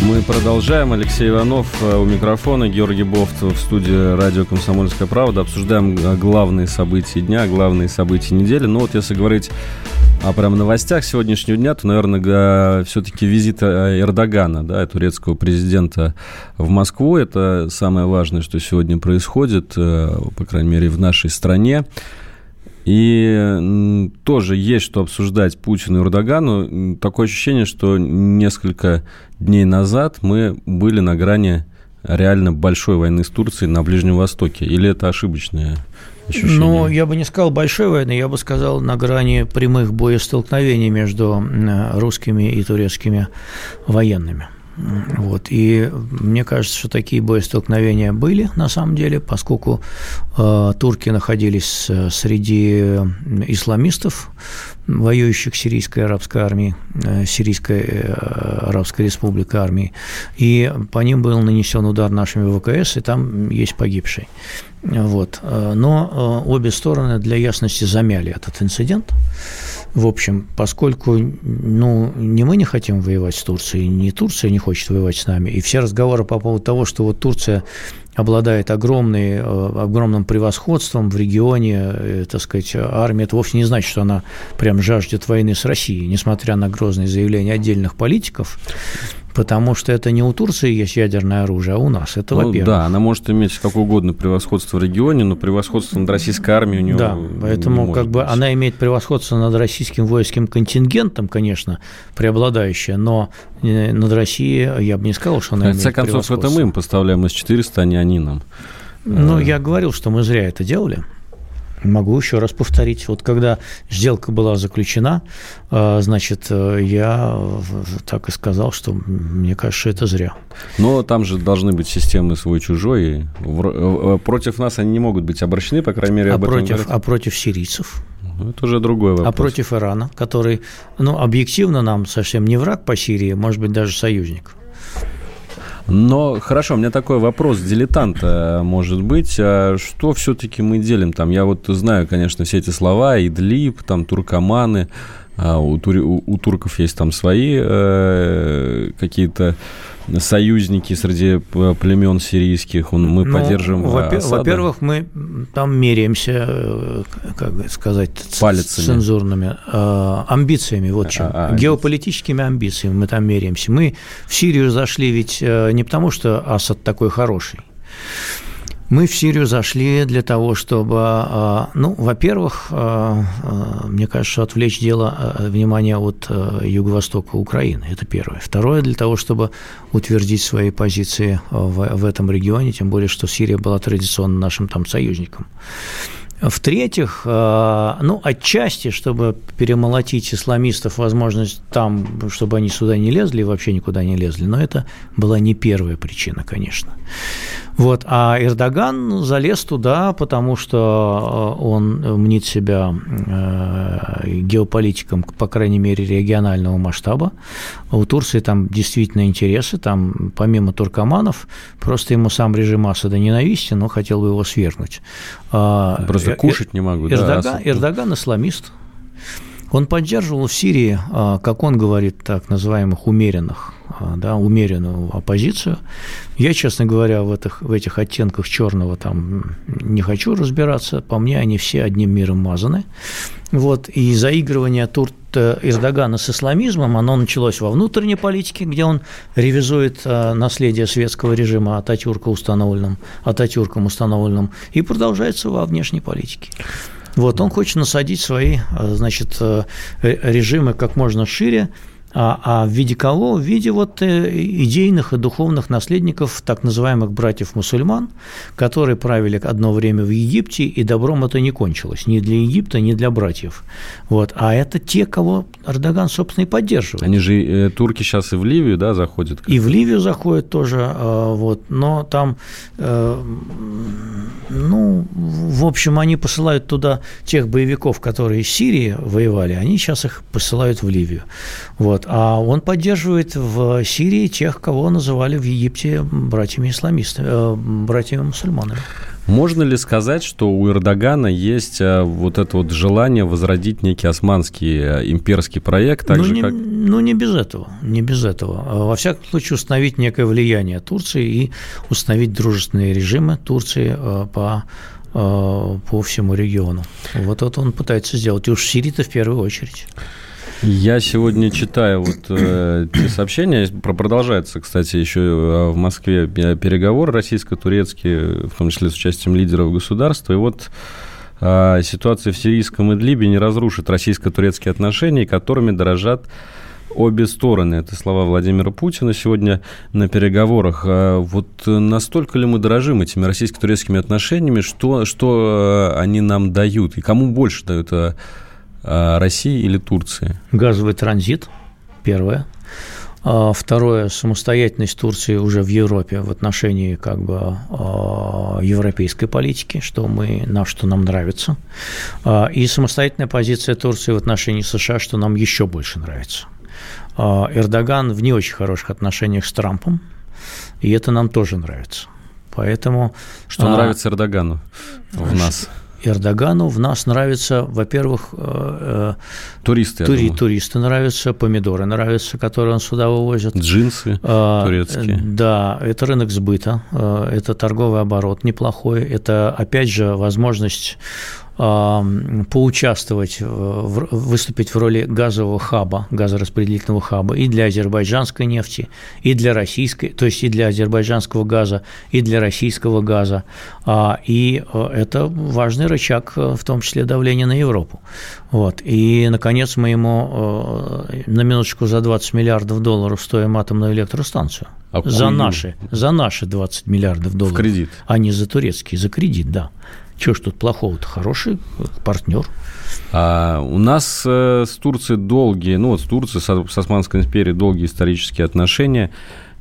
[0.00, 0.92] Мы продолжаем.
[0.92, 5.42] Алексей Иванов э, у микрофона, Георгий Бофт в студии радио «Комсомольская правда».
[5.42, 8.66] Обсуждаем э, главные события дня, главные события недели.
[8.66, 9.50] Но вот если говорить
[10.24, 16.14] о прям новостях сегодняшнего дня, то, наверное, все-таки визит э, Эрдогана, да, турецкого президента
[16.56, 17.18] в Москву.
[17.18, 21.84] Это самое важное, что сегодня происходит, по крайней мере, в нашей стране.
[22.86, 26.96] И тоже есть что обсуждать Путину и Эрдогану.
[26.96, 29.04] Такое ощущение, что несколько
[29.38, 31.64] дней назад мы были на грани
[32.02, 34.64] реально большой войны с Турцией на Ближнем Востоке.
[34.64, 35.76] Или это ошибочное
[36.28, 36.58] ощущение?
[36.58, 41.42] Ну, я бы не сказал большой войны, я бы сказал на грани прямых боестолкновений между
[41.94, 43.28] русскими и турецкими
[43.86, 44.48] военными.
[44.76, 45.46] Вот.
[45.50, 49.80] И мне кажется, что такие боестолкновения были на самом деле, поскольку
[50.36, 52.98] э, турки находились э, среди
[53.46, 54.30] исламистов,
[54.86, 59.92] воюющих сирийской арабской армии, э, сирийской э, арабской республикой армии,
[60.36, 64.28] и по ним был нанесен удар нашими ВКС, и там есть погибший.
[64.82, 65.40] Вот.
[65.42, 69.12] Э, но обе стороны для ясности замяли этот инцидент.
[69.94, 74.90] В общем, поскольку ну, не мы не хотим воевать с Турцией, не Турция не хочет
[74.90, 77.62] воевать с нами, и все разговоры по поводу того, что вот Турция
[78.16, 83.88] обладает огромной, э, огромным превосходством в регионе, э, так сказать, армия, это вовсе не значит,
[83.88, 84.24] что она
[84.58, 88.58] прям жаждет войны с Россией, несмотря на грозные заявления отдельных политиков.
[89.34, 92.16] Потому что это не у Турции есть ядерное оружие, а у нас.
[92.16, 92.66] Это ну, во-первых.
[92.66, 96.84] Да, она может иметь как угодно превосходство в регионе, но превосходство над российской армией у
[96.84, 98.28] нее Да, поэтому как бы быть.
[98.30, 101.80] она имеет превосходство над российским воинским контингентом, конечно,
[102.14, 103.30] преобладающее, но
[103.62, 106.72] э, над Россией я бы не сказал, что она В конце концов, это мы им
[106.72, 108.42] поставляем С-400, а не они нам.
[109.04, 111.04] Ну, я говорил, что мы зря это делали.
[111.84, 113.08] Могу еще раз повторить.
[113.08, 113.58] Вот когда
[113.90, 115.22] сделка была заключена,
[115.70, 117.38] э, значит, э, я
[118.06, 120.34] так и сказал, что мне кажется, это зря.
[120.78, 123.26] Но там же должны быть системы свой-чужой.
[123.44, 126.92] Э, против нас они не могут быть обращены, по крайней мере, а об против, этом
[126.92, 128.02] А против сирийцев?
[128.38, 129.28] Ну, это уже другой вопрос.
[129.28, 130.62] А против Ирана, который,
[130.98, 134.56] ну, объективно нам совсем не враг по Сирии, может быть, даже союзник.
[135.86, 139.36] Но хорошо, у меня такой вопрос дилетанта может быть.
[139.38, 141.30] А что все-таки мы делим там?
[141.30, 144.88] Я вот знаю, конечно, все эти слова, Идлиб, там туркоманы,
[145.36, 149.56] а у, тур, у, у турков есть там свои э, какие-то
[150.18, 152.92] союзники среди племен сирийских.
[152.92, 155.06] Мы ну, поддерживаем во- Во-первых, мы
[155.54, 157.02] там меряемся, э,
[157.36, 158.86] как сказать, Палецами.
[158.86, 160.90] цензурными э, амбициями.
[160.90, 161.26] Вот чем.
[161.26, 163.72] А, а, Геополитическими амбициями мы там меряемся.
[163.72, 167.60] Мы в Сирию зашли ведь э, не потому, что Асад такой хороший.
[168.90, 174.78] Мы в Сирию зашли для того, чтобы, а, ну, во-первых, а, а, мне кажется, отвлечь
[174.78, 176.28] дело внимания от
[176.62, 177.84] юго-востока Украины.
[177.90, 178.40] Это первое.
[178.40, 179.50] Второе, для того, чтобы
[179.92, 184.84] утвердить свои позиции в, в этом регионе, тем более, что Сирия была традиционно нашим там
[184.84, 185.46] союзником.
[186.42, 194.04] В-третьих, ну, отчасти, чтобы перемолотить исламистов, возможность там, чтобы они сюда не лезли, вообще никуда
[194.04, 194.84] не лезли, но это
[195.16, 196.92] была не первая причина, конечно.
[197.76, 198.04] Вот.
[198.06, 202.94] А Эрдоган залез туда, потому что э, он мнит себя
[203.26, 207.32] э, геополитиком, по крайней мере, регионального масштаба.
[207.90, 211.48] У Турции там действительно интересы, там помимо туркоманов,
[211.80, 215.02] просто ему сам режим Асада ненавистен, но хотел бы его свергнуть.
[215.50, 217.08] А, просто э, кушать не могу.
[217.08, 218.72] Эрдоган, да, Эрдоган исламист.
[219.72, 223.74] Он поддерживал в Сирии, а, как он говорит, так называемых умеренных,
[224.16, 225.78] да, умеренную оппозицию.
[226.36, 231.00] Я, честно говоря, в этих, в этих оттенках черного там не хочу разбираться.
[231.00, 232.84] По мне, они все одним миром мазаны.
[233.52, 239.00] Вот, и заигрывание Тур Эрдогана с исламизмом, оно началось во внутренней политике, где он
[239.36, 246.50] ревизует а, наследие светского режима Ататюрка установленным, Ататюрком установленным, и продолжается во внешней политике.
[247.16, 249.64] Вот, он хочет насадить свои, э, значит, э,
[250.02, 251.68] режимы как можно шире,
[252.14, 253.34] а, а в виде кого?
[253.34, 258.10] В виде вот э, идейных и духовных наследников так называемых братьев-мусульман,
[258.54, 262.92] которые правили одно время в Египте, и добром это не кончилось ни для Египта, ни
[262.92, 263.64] для братьев.
[264.08, 264.32] Вот.
[264.36, 267.02] А это те, кого Эрдоган, собственно, и поддерживает.
[267.02, 269.40] Они же, э, турки сейчас и в Ливию, да, заходят?
[269.48, 272.36] И в Ливию заходят тоже, э, вот, но там,
[272.78, 273.22] э,
[274.50, 280.22] ну, в общем, они посылают туда тех боевиков, которые из Сирии воевали, они сейчас их
[280.30, 281.22] посылают в Ливию.
[281.78, 282.03] Вот.
[282.06, 288.80] А он поддерживает в Сирии тех, кого называли в Египте братьями исламистами, э, братьями мусульманами.
[289.26, 294.78] Можно ли сказать, что у Эрдогана есть э, вот это вот желание возродить некий османский
[294.78, 296.52] э, имперский проект, так ну, же, не, как...
[296.52, 298.86] ну, не без этого, не без этого.
[298.86, 301.50] Во всяком случае, установить некое влияние Турции и
[301.88, 303.96] установить дружественные режимы Турции
[304.32, 304.64] по
[305.12, 306.82] по всему региону.
[307.14, 308.48] Вот это он пытается сделать.
[308.48, 309.86] И уж в Сирии-то в первую очередь.
[310.66, 318.48] Я сегодня читаю вот э, те сообщения, продолжается, кстати, еще э, в Москве переговоры российско-турецкие,
[318.48, 320.70] в том числе с участием лидеров государства, и вот
[321.42, 326.28] э, ситуация в сирийском Идлибе не разрушит российско-турецкие отношения, которыми дорожат
[326.94, 327.74] обе стороны.
[327.74, 329.60] Это слова Владимира Путина сегодня
[329.92, 330.84] на переговорах.
[330.86, 336.96] А вот настолько ли мы дорожим этими российско-турецкими отношениями, что, что э, они нам дают?
[336.96, 337.92] И кому больше дают?
[338.84, 340.38] А, России или Турции?
[340.52, 341.48] Газовый транзит,
[342.02, 342.46] первое.
[343.22, 350.06] А, второе, самостоятельность Турции уже в Европе в отношении как бы а, европейской политики, что,
[350.06, 351.56] мы, на, что нам нравится.
[352.52, 356.46] И самостоятельная позиция Турции в отношении США, что нам еще больше нравится.
[357.16, 360.00] Эрдоган в не очень хороших отношениях с Трампом,
[360.80, 362.08] и это нам тоже нравится.
[362.50, 363.14] Поэтому...
[363.48, 364.60] Что нравится Эрдогану
[365.12, 365.68] в нас?
[366.06, 372.80] Эрдогану в нас нравится, во-первых, э, э, туристы, тури, туристы нравятся, помидоры нравятся, которые он
[372.80, 373.56] сюда вывозит.
[373.56, 375.20] Джинсы а, турецкие.
[375.22, 380.98] Да, это рынок сбыта, э, это торговый оборот неплохой, это, опять же, возможность
[381.56, 388.88] поучаствовать, выступить в роли газового хаба, газораспределительного хаба и для азербайджанской нефти,
[389.22, 393.44] и для российской, то есть и для азербайджанского газа, и для российского газа.
[393.86, 398.00] А, и э, это важный рычаг, э, в том числе давления на Европу.
[398.50, 398.80] Вот.
[398.84, 404.68] И, наконец, мы ему э, на минуточку за 20 миллиардов долларов стоим атомную электростанцию.
[404.92, 407.58] А за наши, за наши 20 миллиардов долларов.
[407.58, 407.90] В кредит.
[408.06, 409.70] А не за турецкие, за кредит, да.
[410.16, 411.06] Чего ж тут плохого-то?
[411.06, 411.58] Хороший
[412.04, 412.46] партнер.
[413.12, 417.56] А у нас э, с Турцией долгие, ну вот с Турцией, с, с Османской империей
[417.56, 419.10] долгие исторические отношения.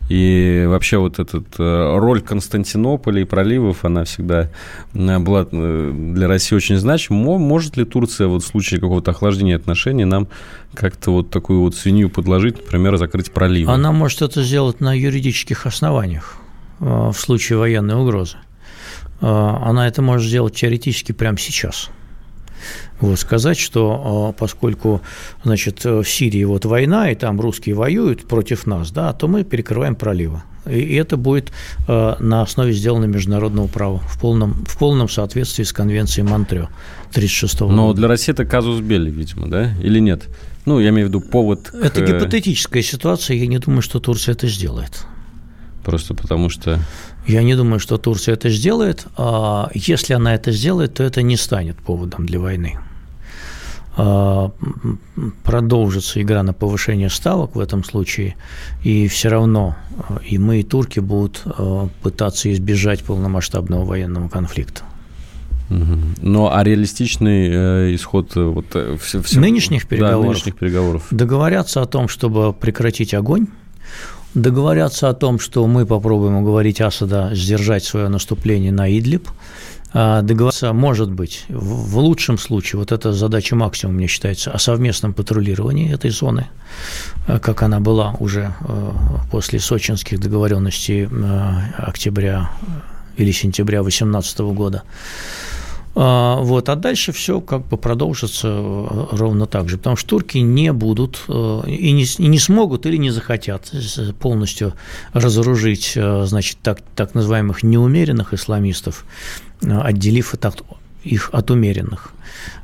[0.09, 4.49] И вообще вот эта э, роль Константинополя и проливов, она всегда
[4.93, 7.37] э, была для России очень значима.
[7.37, 10.27] Может ли Турция вот в случае какого-то охлаждения отношений нам
[10.73, 13.71] как-то вот такую вот свинью подложить, например, закрыть проливы?
[13.71, 16.35] Она может это сделать на юридических основаниях
[16.79, 18.37] в случае военной угрозы.
[19.23, 21.89] А, она это может сделать теоретически прямо сейчас.
[22.99, 25.01] Вот, сказать, что а, поскольку
[25.43, 29.95] значит, в Сирии вот война, и там русские воюют против нас, да, то мы перекрываем
[29.95, 30.43] проливы.
[30.69, 31.51] И это будет
[31.87, 36.69] на основе сделано международного права в полном, в полном соответствии с конвенцией Монтрео
[37.09, 37.73] 1936 года.
[37.73, 39.73] Но для России это казус Белли, видимо, да?
[39.81, 40.29] Или нет?
[40.65, 41.69] Ну, я имею в виду повод...
[41.69, 41.75] К...
[41.75, 45.05] Это гипотетическая ситуация, я не думаю, что Турция это сделает.
[45.83, 46.79] Просто потому что...
[47.27, 49.07] Я не думаю, что Турция это сделает.
[49.17, 52.79] А если она это сделает, то это не станет поводом для войны.
[53.95, 54.51] А,
[55.43, 58.35] продолжится игра на повышение ставок в этом случае,
[58.83, 59.75] и все равно
[60.09, 64.81] а, и мы, и турки будут а, пытаться избежать полномасштабного военного конфликта.
[65.69, 71.07] Ну, а реалистичный э, исход э, вот, э, все, все, нынешних, переговоров, да, нынешних переговоров
[71.09, 73.47] договорятся о том, чтобы прекратить огонь,
[74.33, 79.29] договорятся о том, что мы попробуем уговорить Асада сдержать свое наступление на Идлиб,
[79.95, 85.13] а, договориться, может быть, в лучшем случае, вот эта задача максимум, мне считается, о совместном
[85.13, 86.47] патрулировании этой зоны,
[87.27, 91.07] а, как она была уже а, после сочинских договоренностей
[91.77, 92.49] октября
[93.17, 94.83] или сентября 2018 года.
[95.95, 100.39] А, вот, а дальше все как бы продолжится э, ровно так же, потому что турки
[100.39, 103.71] не будут э, и не, не смогут или не захотят
[104.19, 104.73] полностью
[105.13, 109.05] разоружить, э, значит, так, так называемых неумеренных исламистов,
[109.61, 110.63] отделив от,
[111.03, 112.11] их от умеренных.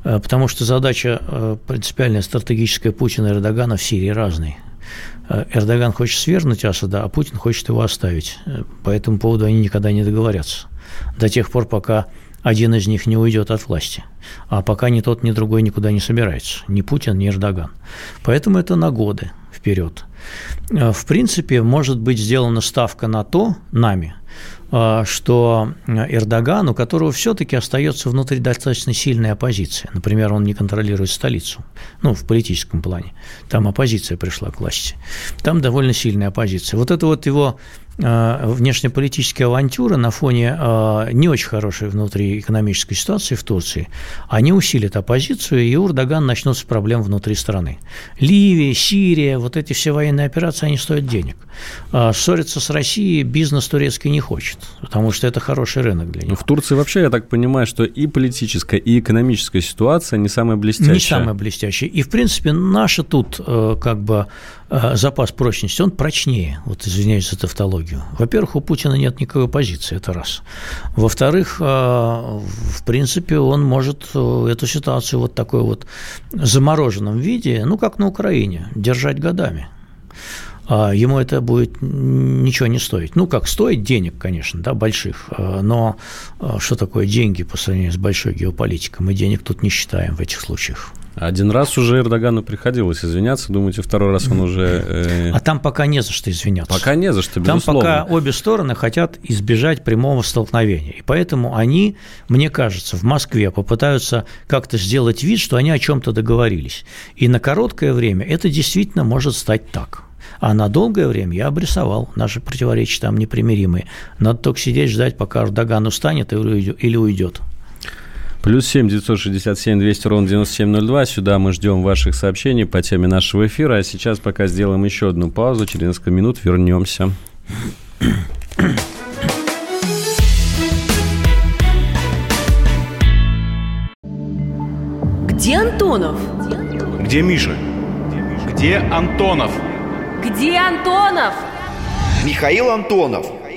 [0.03, 4.57] Потому что задача принципиальная, стратегическая Путина и Эрдогана в Сирии разные.
[5.29, 8.39] Эрдоган хочет свергнуть Асада, а Путин хочет его оставить.
[8.83, 10.67] По этому поводу они никогда не договорятся.
[11.19, 12.07] До тех пор, пока
[12.41, 14.03] один из них не уйдет от власти.
[14.47, 16.63] А пока ни тот, ни другой никуда не собирается.
[16.67, 17.71] Ни Путин, ни Эрдоган.
[18.23, 20.05] Поэтому это на годы вперед.
[20.71, 24.15] А, в принципе, может быть сделана ставка на то, нами,
[24.71, 31.09] а, что Эрдоган, у которого все-таки остается внутри достаточно сильная оппозиция, например, он не контролирует
[31.09, 31.63] столицу,
[32.01, 33.13] ну, в политическом плане,
[33.49, 34.95] там оппозиция пришла к власти,
[35.41, 36.77] там довольно сильная оппозиция.
[36.77, 43.35] Вот это вот его э, внешнеполитические авантюры на фоне э, не очень хорошей внутриэкономической ситуации
[43.35, 43.89] в Турции,
[44.27, 47.79] они усилят оппозицию, и у Эрдогана начнутся проблемы внутри страны.
[48.19, 51.35] Ливия, Сирия, вот эти все военные операции, они стоят денег.
[51.91, 56.29] А ссориться с Россией бизнес турецкий не хочет, потому что это хороший рынок для них.
[56.29, 60.57] Ну, в Турции вообще, я так понимаю, что и политическая, и экономическая ситуация не самая
[60.57, 60.93] блестящая.
[60.93, 61.89] Не самая блестящая.
[61.89, 67.29] И, в принципе, наша тут э, как бы э, запас прочности, он прочнее, вот извиняюсь
[67.29, 68.03] за тавтологию.
[68.17, 70.41] Во-первых, у Путина нет никакой позиции, это раз.
[70.95, 75.87] Во-вторых, э, в принципе, он может эту ситуацию вот такой вот
[76.31, 79.67] замороженном виде, ну, как на Украине, держать годами.
[80.69, 83.15] А ему это будет ничего не стоить.
[83.15, 85.97] Ну, как стоит денег, конечно, да, больших, а, но
[86.39, 89.03] а, что такое деньги по сравнению с большой геополитикой?
[89.03, 90.91] Мы денег тут не считаем в этих случаях.
[91.19, 94.85] Один раз уже Эрдогану приходилось извиняться, думаете, второй раз он уже...
[94.87, 95.31] Э...
[95.31, 96.73] А там пока не за что извиняться.
[96.73, 97.81] Пока не за что, безусловно.
[97.81, 100.93] Там пока обе стороны хотят избежать прямого столкновения.
[100.93, 101.97] И поэтому они,
[102.29, 106.85] мне кажется, в Москве попытаются как-то сделать вид, что они о чем-то договорились.
[107.17, 110.03] И на короткое время это действительно может стать так.
[110.39, 113.87] А на долгое время я обрисовал наши противоречия там непримиримые.
[114.19, 117.41] Надо только сидеть, ждать, пока Эрдоган устанет или уйдет.
[118.49, 121.05] Плюс семь девятьсот шестьдесят семь двести ровно девяносто семь ноль два.
[121.05, 123.75] Сюда мы ждем ваших сообщений по теме нашего эфира.
[123.75, 125.67] А сейчас пока сделаем еще одну паузу.
[125.67, 127.11] Через несколько минут вернемся.
[135.27, 136.19] Где Антонов?
[137.01, 137.55] Где Миша?
[138.51, 139.51] Где Антонов?
[140.25, 141.35] Где Антонов?
[142.25, 143.27] Михаил Антонов.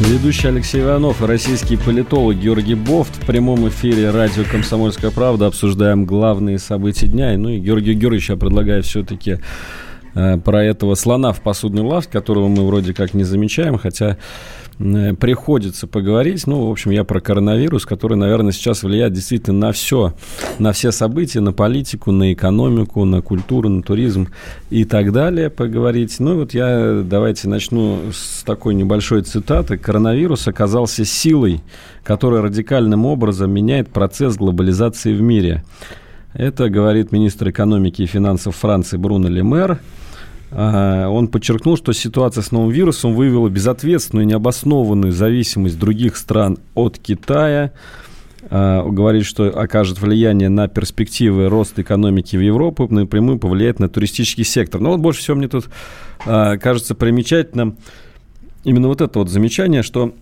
[0.00, 6.04] Ведущий Алексей Иванов и российский политолог Георгий Бофт в прямом эфире радио «Комсомольская правда» обсуждаем
[6.04, 7.36] главные события дня.
[7.36, 9.38] Ну и Георгию Георгиевичу я предлагаю все-таки
[10.14, 14.18] э, про этого слона в посудной лавке, которого мы вроде как не замечаем, хотя
[14.78, 16.46] приходится поговорить.
[16.46, 20.14] Ну, в общем, я про коронавирус, который, наверное, сейчас влияет действительно на все,
[20.58, 24.28] на все события, на политику, на экономику, на культуру, на туризм
[24.70, 26.20] и так далее поговорить.
[26.20, 29.78] Ну, вот я давайте начну с такой небольшой цитаты.
[29.78, 31.60] Коронавирус оказался силой,
[32.04, 35.64] которая радикальным образом меняет процесс глобализации в мире.
[36.34, 39.80] Это говорит министр экономики и финансов Франции Бруно Лемер–
[40.50, 46.98] он подчеркнул, что ситуация с новым вирусом выявила безответственную и необоснованную зависимость других стран от
[46.98, 47.72] Китая.
[48.50, 54.80] Говорит, что окажет влияние на перспективы роста экономики в Европе, напрямую повлияет на туристический сектор.
[54.80, 55.68] Но вот больше всего мне тут
[56.24, 57.76] кажется примечательным
[58.64, 60.14] именно вот это вот замечание, что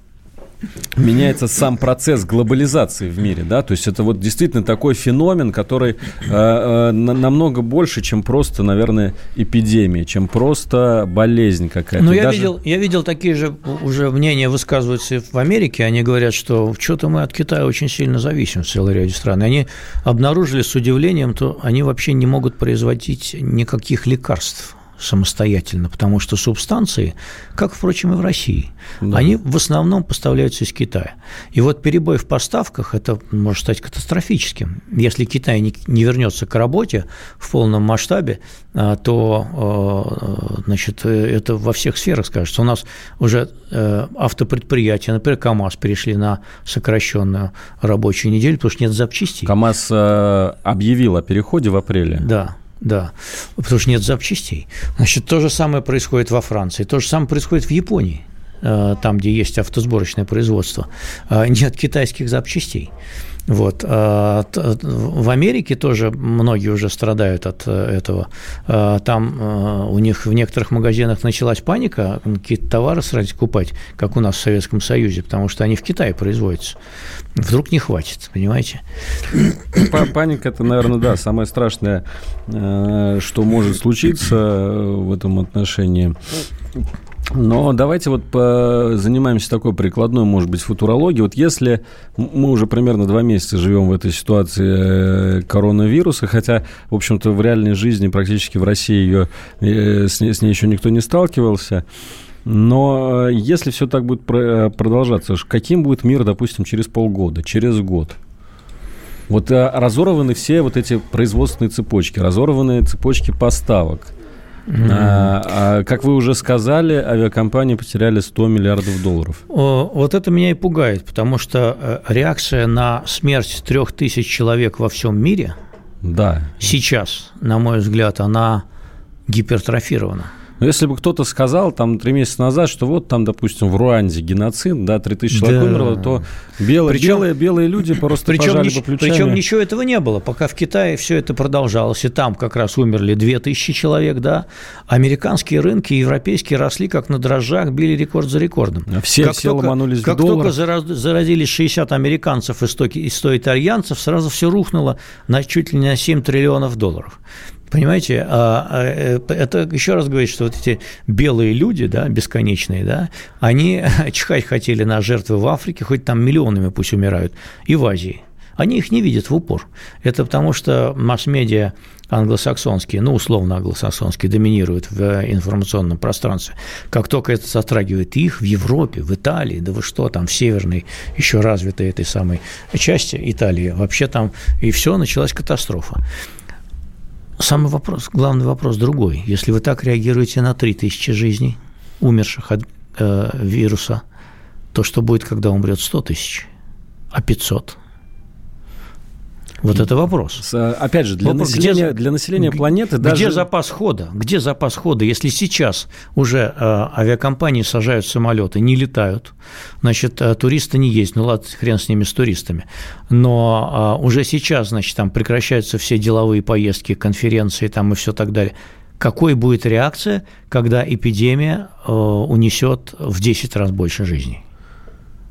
[0.97, 5.93] меняется сам процесс глобализации в мире, да, то есть это вот действительно такой феномен, который
[5.93, 5.97] э,
[6.31, 12.05] э, намного больше, чем просто, наверное, эпидемия, чем просто болезнь какая-то.
[12.05, 12.39] Ну, я, Даже...
[12.39, 17.23] видел, я видел такие же уже мнения высказываются в Америке, они говорят, что что-то мы
[17.23, 19.43] от Китая очень сильно зависим в целой ряде стран.
[19.43, 19.67] Они
[20.05, 27.15] обнаружили с удивлением, то они вообще не могут производить никаких лекарств самостоятельно, потому что субстанции,
[27.55, 28.71] как, впрочем, и в России,
[29.01, 29.19] да.
[29.19, 31.15] они в основном поставляются из Китая.
[31.53, 34.83] И вот перебой в поставках, это может стать катастрофическим.
[34.91, 37.05] Если Китай не, не вернется к работе
[37.39, 38.41] в полном масштабе,
[38.75, 42.63] а, то а, значит, это во всех сферах скажется.
[42.63, 42.85] У нас
[43.19, 49.47] уже э, автопредприятия, например, КАМАЗ, перешли на сокращенную рабочую неделю, потому что нет запчастей.
[49.47, 52.21] КАМАЗ э, объявил о переходе в апреле.
[52.21, 52.57] Да.
[52.81, 53.13] Да,
[53.57, 54.67] потому что нет запчастей.
[54.97, 58.25] Значит, то же самое происходит во Франции, то же самое происходит в Японии
[58.61, 60.89] э, там, где есть автосборочное производство,
[61.31, 62.91] э, нет китайских запчастей.
[63.47, 63.85] Вот.
[63.87, 68.29] А, в Америке тоже многие уже страдают от э, этого.
[68.67, 74.17] А, там э, у них в некоторых магазинах началась паника, какие-то товары сразу покупать, как
[74.17, 76.77] у нас в Советском Союзе, потому что они в Китае производятся.
[77.35, 78.81] Вдруг не хватит, понимаете?
[80.13, 82.05] Паника– это, наверное, да, самое страшное,
[82.49, 86.15] э, что может случиться в этом отношении.
[87.35, 91.23] Но давайте вот занимаемся такой прикладной, может быть, футурологией.
[91.23, 91.85] Вот если
[92.17, 97.41] мы уже примерно два месяца живем в этой ситуации э, коронавируса, хотя, в общем-то, в
[97.41, 99.29] реальной жизни практически в России ее,
[99.61, 101.85] э, с, ней, с ней еще никто не сталкивался,
[102.45, 107.81] Но э, если все так будет про- продолжаться, каким будет мир, допустим, через полгода, через
[107.81, 108.13] год?
[109.29, 114.13] Вот разорваны все вот эти производственные цепочки, разорваны цепочки поставок.
[114.67, 114.89] Mm-hmm.
[114.91, 119.45] А, а, как вы уже сказали, авиакомпании потеряли 100 миллиардов долларов.
[119.49, 124.89] Вот это меня и пугает, потому что э, реакция на смерть трех тысяч человек во
[124.89, 125.55] всем мире
[126.03, 126.43] да.
[126.59, 128.65] сейчас, на мой взгляд, она
[129.29, 130.27] гипертрофирована.
[130.59, 134.21] Но если бы кто-то сказал там три месяца назад, что вот там, допустим, в Руанде
[134.21, 135.67] геноцид, да, 3000 человек да.
[135.67, 136.23] умерло, то
[136.59, 139.11] белые, причем, белые, белые люди просто причем, пожали бы плечами.
[139.11, 142.79] Причем ничего этого не было, пока в Китае все это продолжалось, и там как раз
[142.79, 144.47] умерли 2000 человек, да.
[144.87, 148.85] Американские рынки, европейские росли как на дрожжах, били рекорд за рекордом.
[148.95, 150.53] А все, как все только, ломанулись как в доллар.
[150.53, 154.99] только заразились 60 американцев и 100, и 100 итальянцев, сразу все рухнуло
[155.29, 157.21] на чуть ли не на 7 триллионов долларов.
[157.71, 162.85] Понимаете, а, а, э, это еще раз говорит, что вот эти белые люди, да, бесконечные,
[162.85, 163.11] да,
[163.41, 167.33] они чихать хотели на жертвы в Африке, хоть там миллионами пусть умирают,
[167.67, 168.23] и в Азии.
[168.57, 169.67] Они их не видят в упор.
[170.03, 171.75] Это потому, что масс-медиа
[172.09, 176.55] англосаксонские, ну, условно англосаксонские, доминируют в информационном пространстве.
[176.89, 180.87] Как только это затрагивает их в Европе, в Италии, да вы что, там в северной,
[181.17, 182.41] еще развитой этой самой
[182.75, 186.03] части Италии, вообще там и все, началась катастрофа.
[187.39, 189.23] Самый вопрос, главный вопрос другой.
[189.27, 191.59] Если вы так реагируете на 3000 жизней,
[192.01, 192.65] умерших от
[192.99, 194.03] э, вируса,
[194.73, 196.47] то что будет, когда умрет 100 тысяч,
[197.11, 197.77] а 500?
[199.63, 200.55] Вот это вопрос.
[200.55, 203.17] Опять же, для вопрос, населения, где, для населения планеты даже...
[203.17, 204.11] Где запас хода?
[204.13, 205.05] Где запас хода?
[205.05, 209.33] Если сейчас уже э, авиакомпании сажают самолеты, не летают,
[209.81, 212.67] значит, э, туристы не есть, ну ладно, хрен с ними, с туристами,
[213.09, 218.33] но э, уже сейчас, значит, там прекращаются все деловые поездки, конференции там и все так
[218.33, 218.55] далее.
[218.99, 224.46] Какой будет реакция, когда эпидемия э, унесет в 10 раз больше жизней?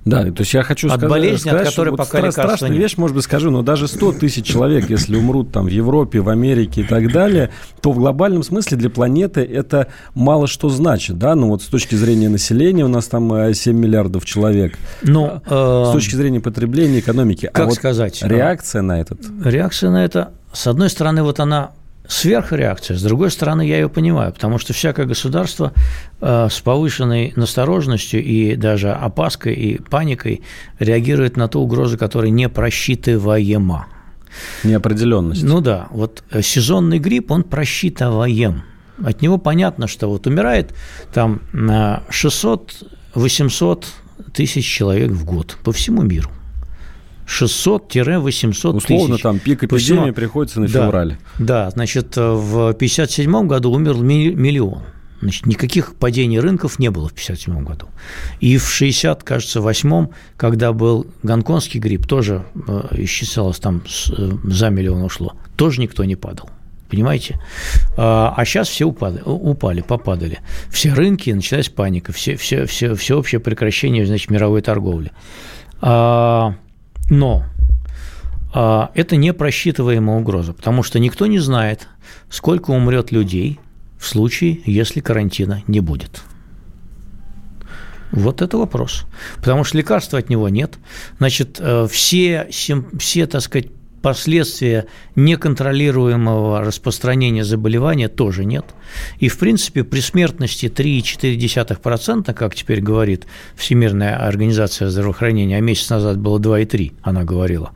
[0.05, 2.69] Да, то есть я хочу от сказать, болезни, сказать, от которой вот пока стра- страшная
[2.69, 2.79] нет.
[2.79, 6.29] вещь, может быть, скажу, но даже 100 тысяч человек, если умрут там в Европе, в
[6.29, 7.49] Америке и так далее,
[7.81, 11.95] то в глобальном смысле для планеты это мало что значит, да, ну вот с точки
[11.95, 16.99] зрения населения у нас там 7 э, миллиардов человек, ну, э, с точки зрения потребления,
[16.99, 17.49] экономики.
[17.51, 18.21] Как а вот сказать?
[18.21, 19.21] Реакция на этот?
[19.43, 21.71] Реакция на это, с одной стороны, вот она
[22.07, 22.97] сверхреакция.
[22.97, 25.71] С другой стороны, я ее понимаю, потому что всякое государство
[26.21, 30.41] э, с повышенной настороженностью и даже опаской и паникой
[30.79, 33.87] реагирует на ту угрозу, которая не просчитываема.
[34.63, 35.43] Неопределенность.
[35.43, 38.63] Ну да, вот э, сезонный грипп, он просчитываем.
[39.03, 40.73] От него понятно, что вот умирает
[41.13, 43.85] там 600-800
[44.33, 46.29] тысяч человек в год по всему миру.
[47.27, 48.91] 600-800 тысяч.
[48.91, 50.13] Условно, там пик эпидемии Почему?
[50.13, 51.17] приходится на февраль.
[51.39, 54.83] Да, значит, в 1957 году умер миллион.
[55.21, 57.87] Значит, никаких падений рынков не было в 1957 году.
[58.41, 64.69] И в 60, кажется, восьмом, когда был гонконгский грипп, тоже э, исчислялось там э, за
[64.69, 66.49] миллион ушло, тоже никто не падал.
[66.89, 67.39] Понимаете?
[67.97, 70.39] А, а сейчас все упали, упали, попадали.
[70.69, 75.11] Все рынки, началась паника, все, все, все, всеобщее прекращение значит, мировой торговли.
[75.81, 76.55] А,
[77.09, 77.45] но
[78.53, 81.87] а, это непросчитываемая угроза, потому что никто не знает,
[82.29, 83.59] сколько умрет людей
[83.97, 86.23] в случае, если карантина не будет.
[88.11, 89.05] Вот это вопрос.
[89.37, 90.77] Потому что лекарства от него нет.
[91.17, 92.47] Значит, э, все,
[92.97, 93.67] все так сказать,
[94.05, 94.85] последствия
[95.15, 98.65] неконтролируемого распространения заболевания тоже нет.
[99.17, 103.25] И, в принципе, при смертности 3,4%, как теперь говорит
[103.55, 107.71] Всемирная организация здравоохранения, а месяц назад было 2,3%, она говорила,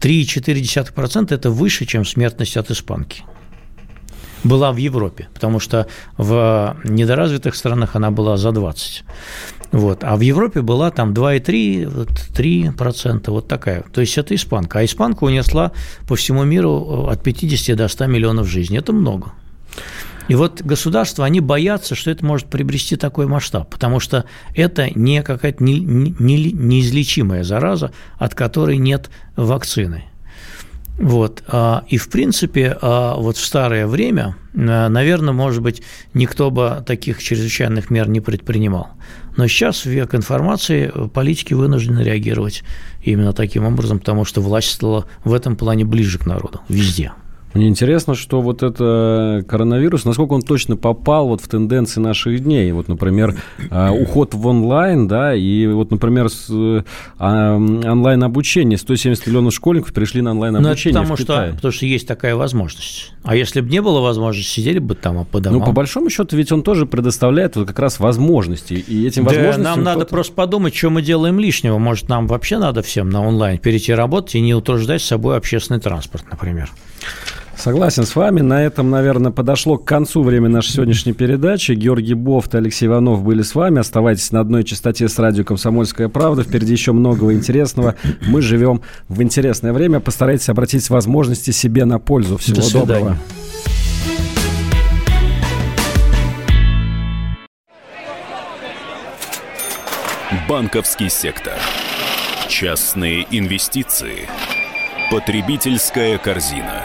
[0.00, 3.24] 3,4%– это выше, чем смертность от испанки
[4.44, 5.86] была в Европе, потому что
[6.16, 9.04] в недоразвитых странах она была за 20.
[9.72, 10.04] Вот.
[10.04, 13.84] А в Европе была там 2,3, вот, 3%, вот такая.
[13.92, 14.78] То есть это испанка.
[14.78, 15.72] А испанка унесла
[16.08, 18.78] по всему миру от 50 до 100 миллионов жизней.
[18.78, 19.32] Это много.
[20.28, 25.22] И вот государства, они боятся, что это может приобрести такой масштаб, потому что это не
[25.22, 30.04] какая-то не, не, неизлечимая зараза, от которой нет вакцины.
[30.98, 31.42] Вот.
[31.46, 35.82] А, и, в принципе, а, вот в старое время, а, наверное, может быть,
[36.14, 38.88] никто бы таких чрезвычайных мер не предпринимал.
[39.36, 42.62] Но сейчас, в век информации, политики вынуждены реагировать
[43.02, 47.12] именно таким образом, потому что власть стала в этом плане ближе к народу, везде.
[47.54, 52.70] Мне интересно, что вот это коронавирус, насколько он точно попал вот в тенденции наших дней.
[52.72, 53.34] Вот, например,
[53.70, 56.28] а, уход в онлайн, да, и вот, например,
[57.18, 58.76] а, онлайн-обучение.
[58.76, 61.48] 170 миллионов школьников пришли на онлайн-обучение ну, потому, в Китае.
[61.48, 63.12] Что, потому что есть такая возможность.
[63.22, 65.60] А если бы не было возможности, сидели бы там по домам.
[65.60, 68.74] Ну, по большому счету, ведь он тоже предоставляет вот как раз возможности.
[68.74, 69.64] И этим да, возможностям...
[69.64, 71.78] нам надо просто подумать, что мы делаем лишнего.
[71.78, 75.80] Может, нам вообще надо всем на онлайн перейти работать и не утруждать с собой общественный
[75.80, 76.70] транспорт, например.
[77.56, 78.42] Согласен с вами.
[78.42, 81.72] На этом, наверное, подошло к концу время нашей сегодняшней передачи.
[81.72, 83.80] Георгий Бофт и Алексей Иванов были с вами.
[83.80, 86.42] Оставайтесь на одной частоте с радио «Комсомольская правда».
[86.42, 87.96] Впереди еще многого интересного.
[88.26, 90.00] Мы живем в интересное время.
[90.00, 92.36] Постарайтесь обратить возможности себе на пользу.
[92.36, 93.16] Всего До доброго.
[100.48, 101.54] Банковский сектор.
[102.48, 104.28] Частные инвестиции.
[105.10, 106.84] Потребительская корзина.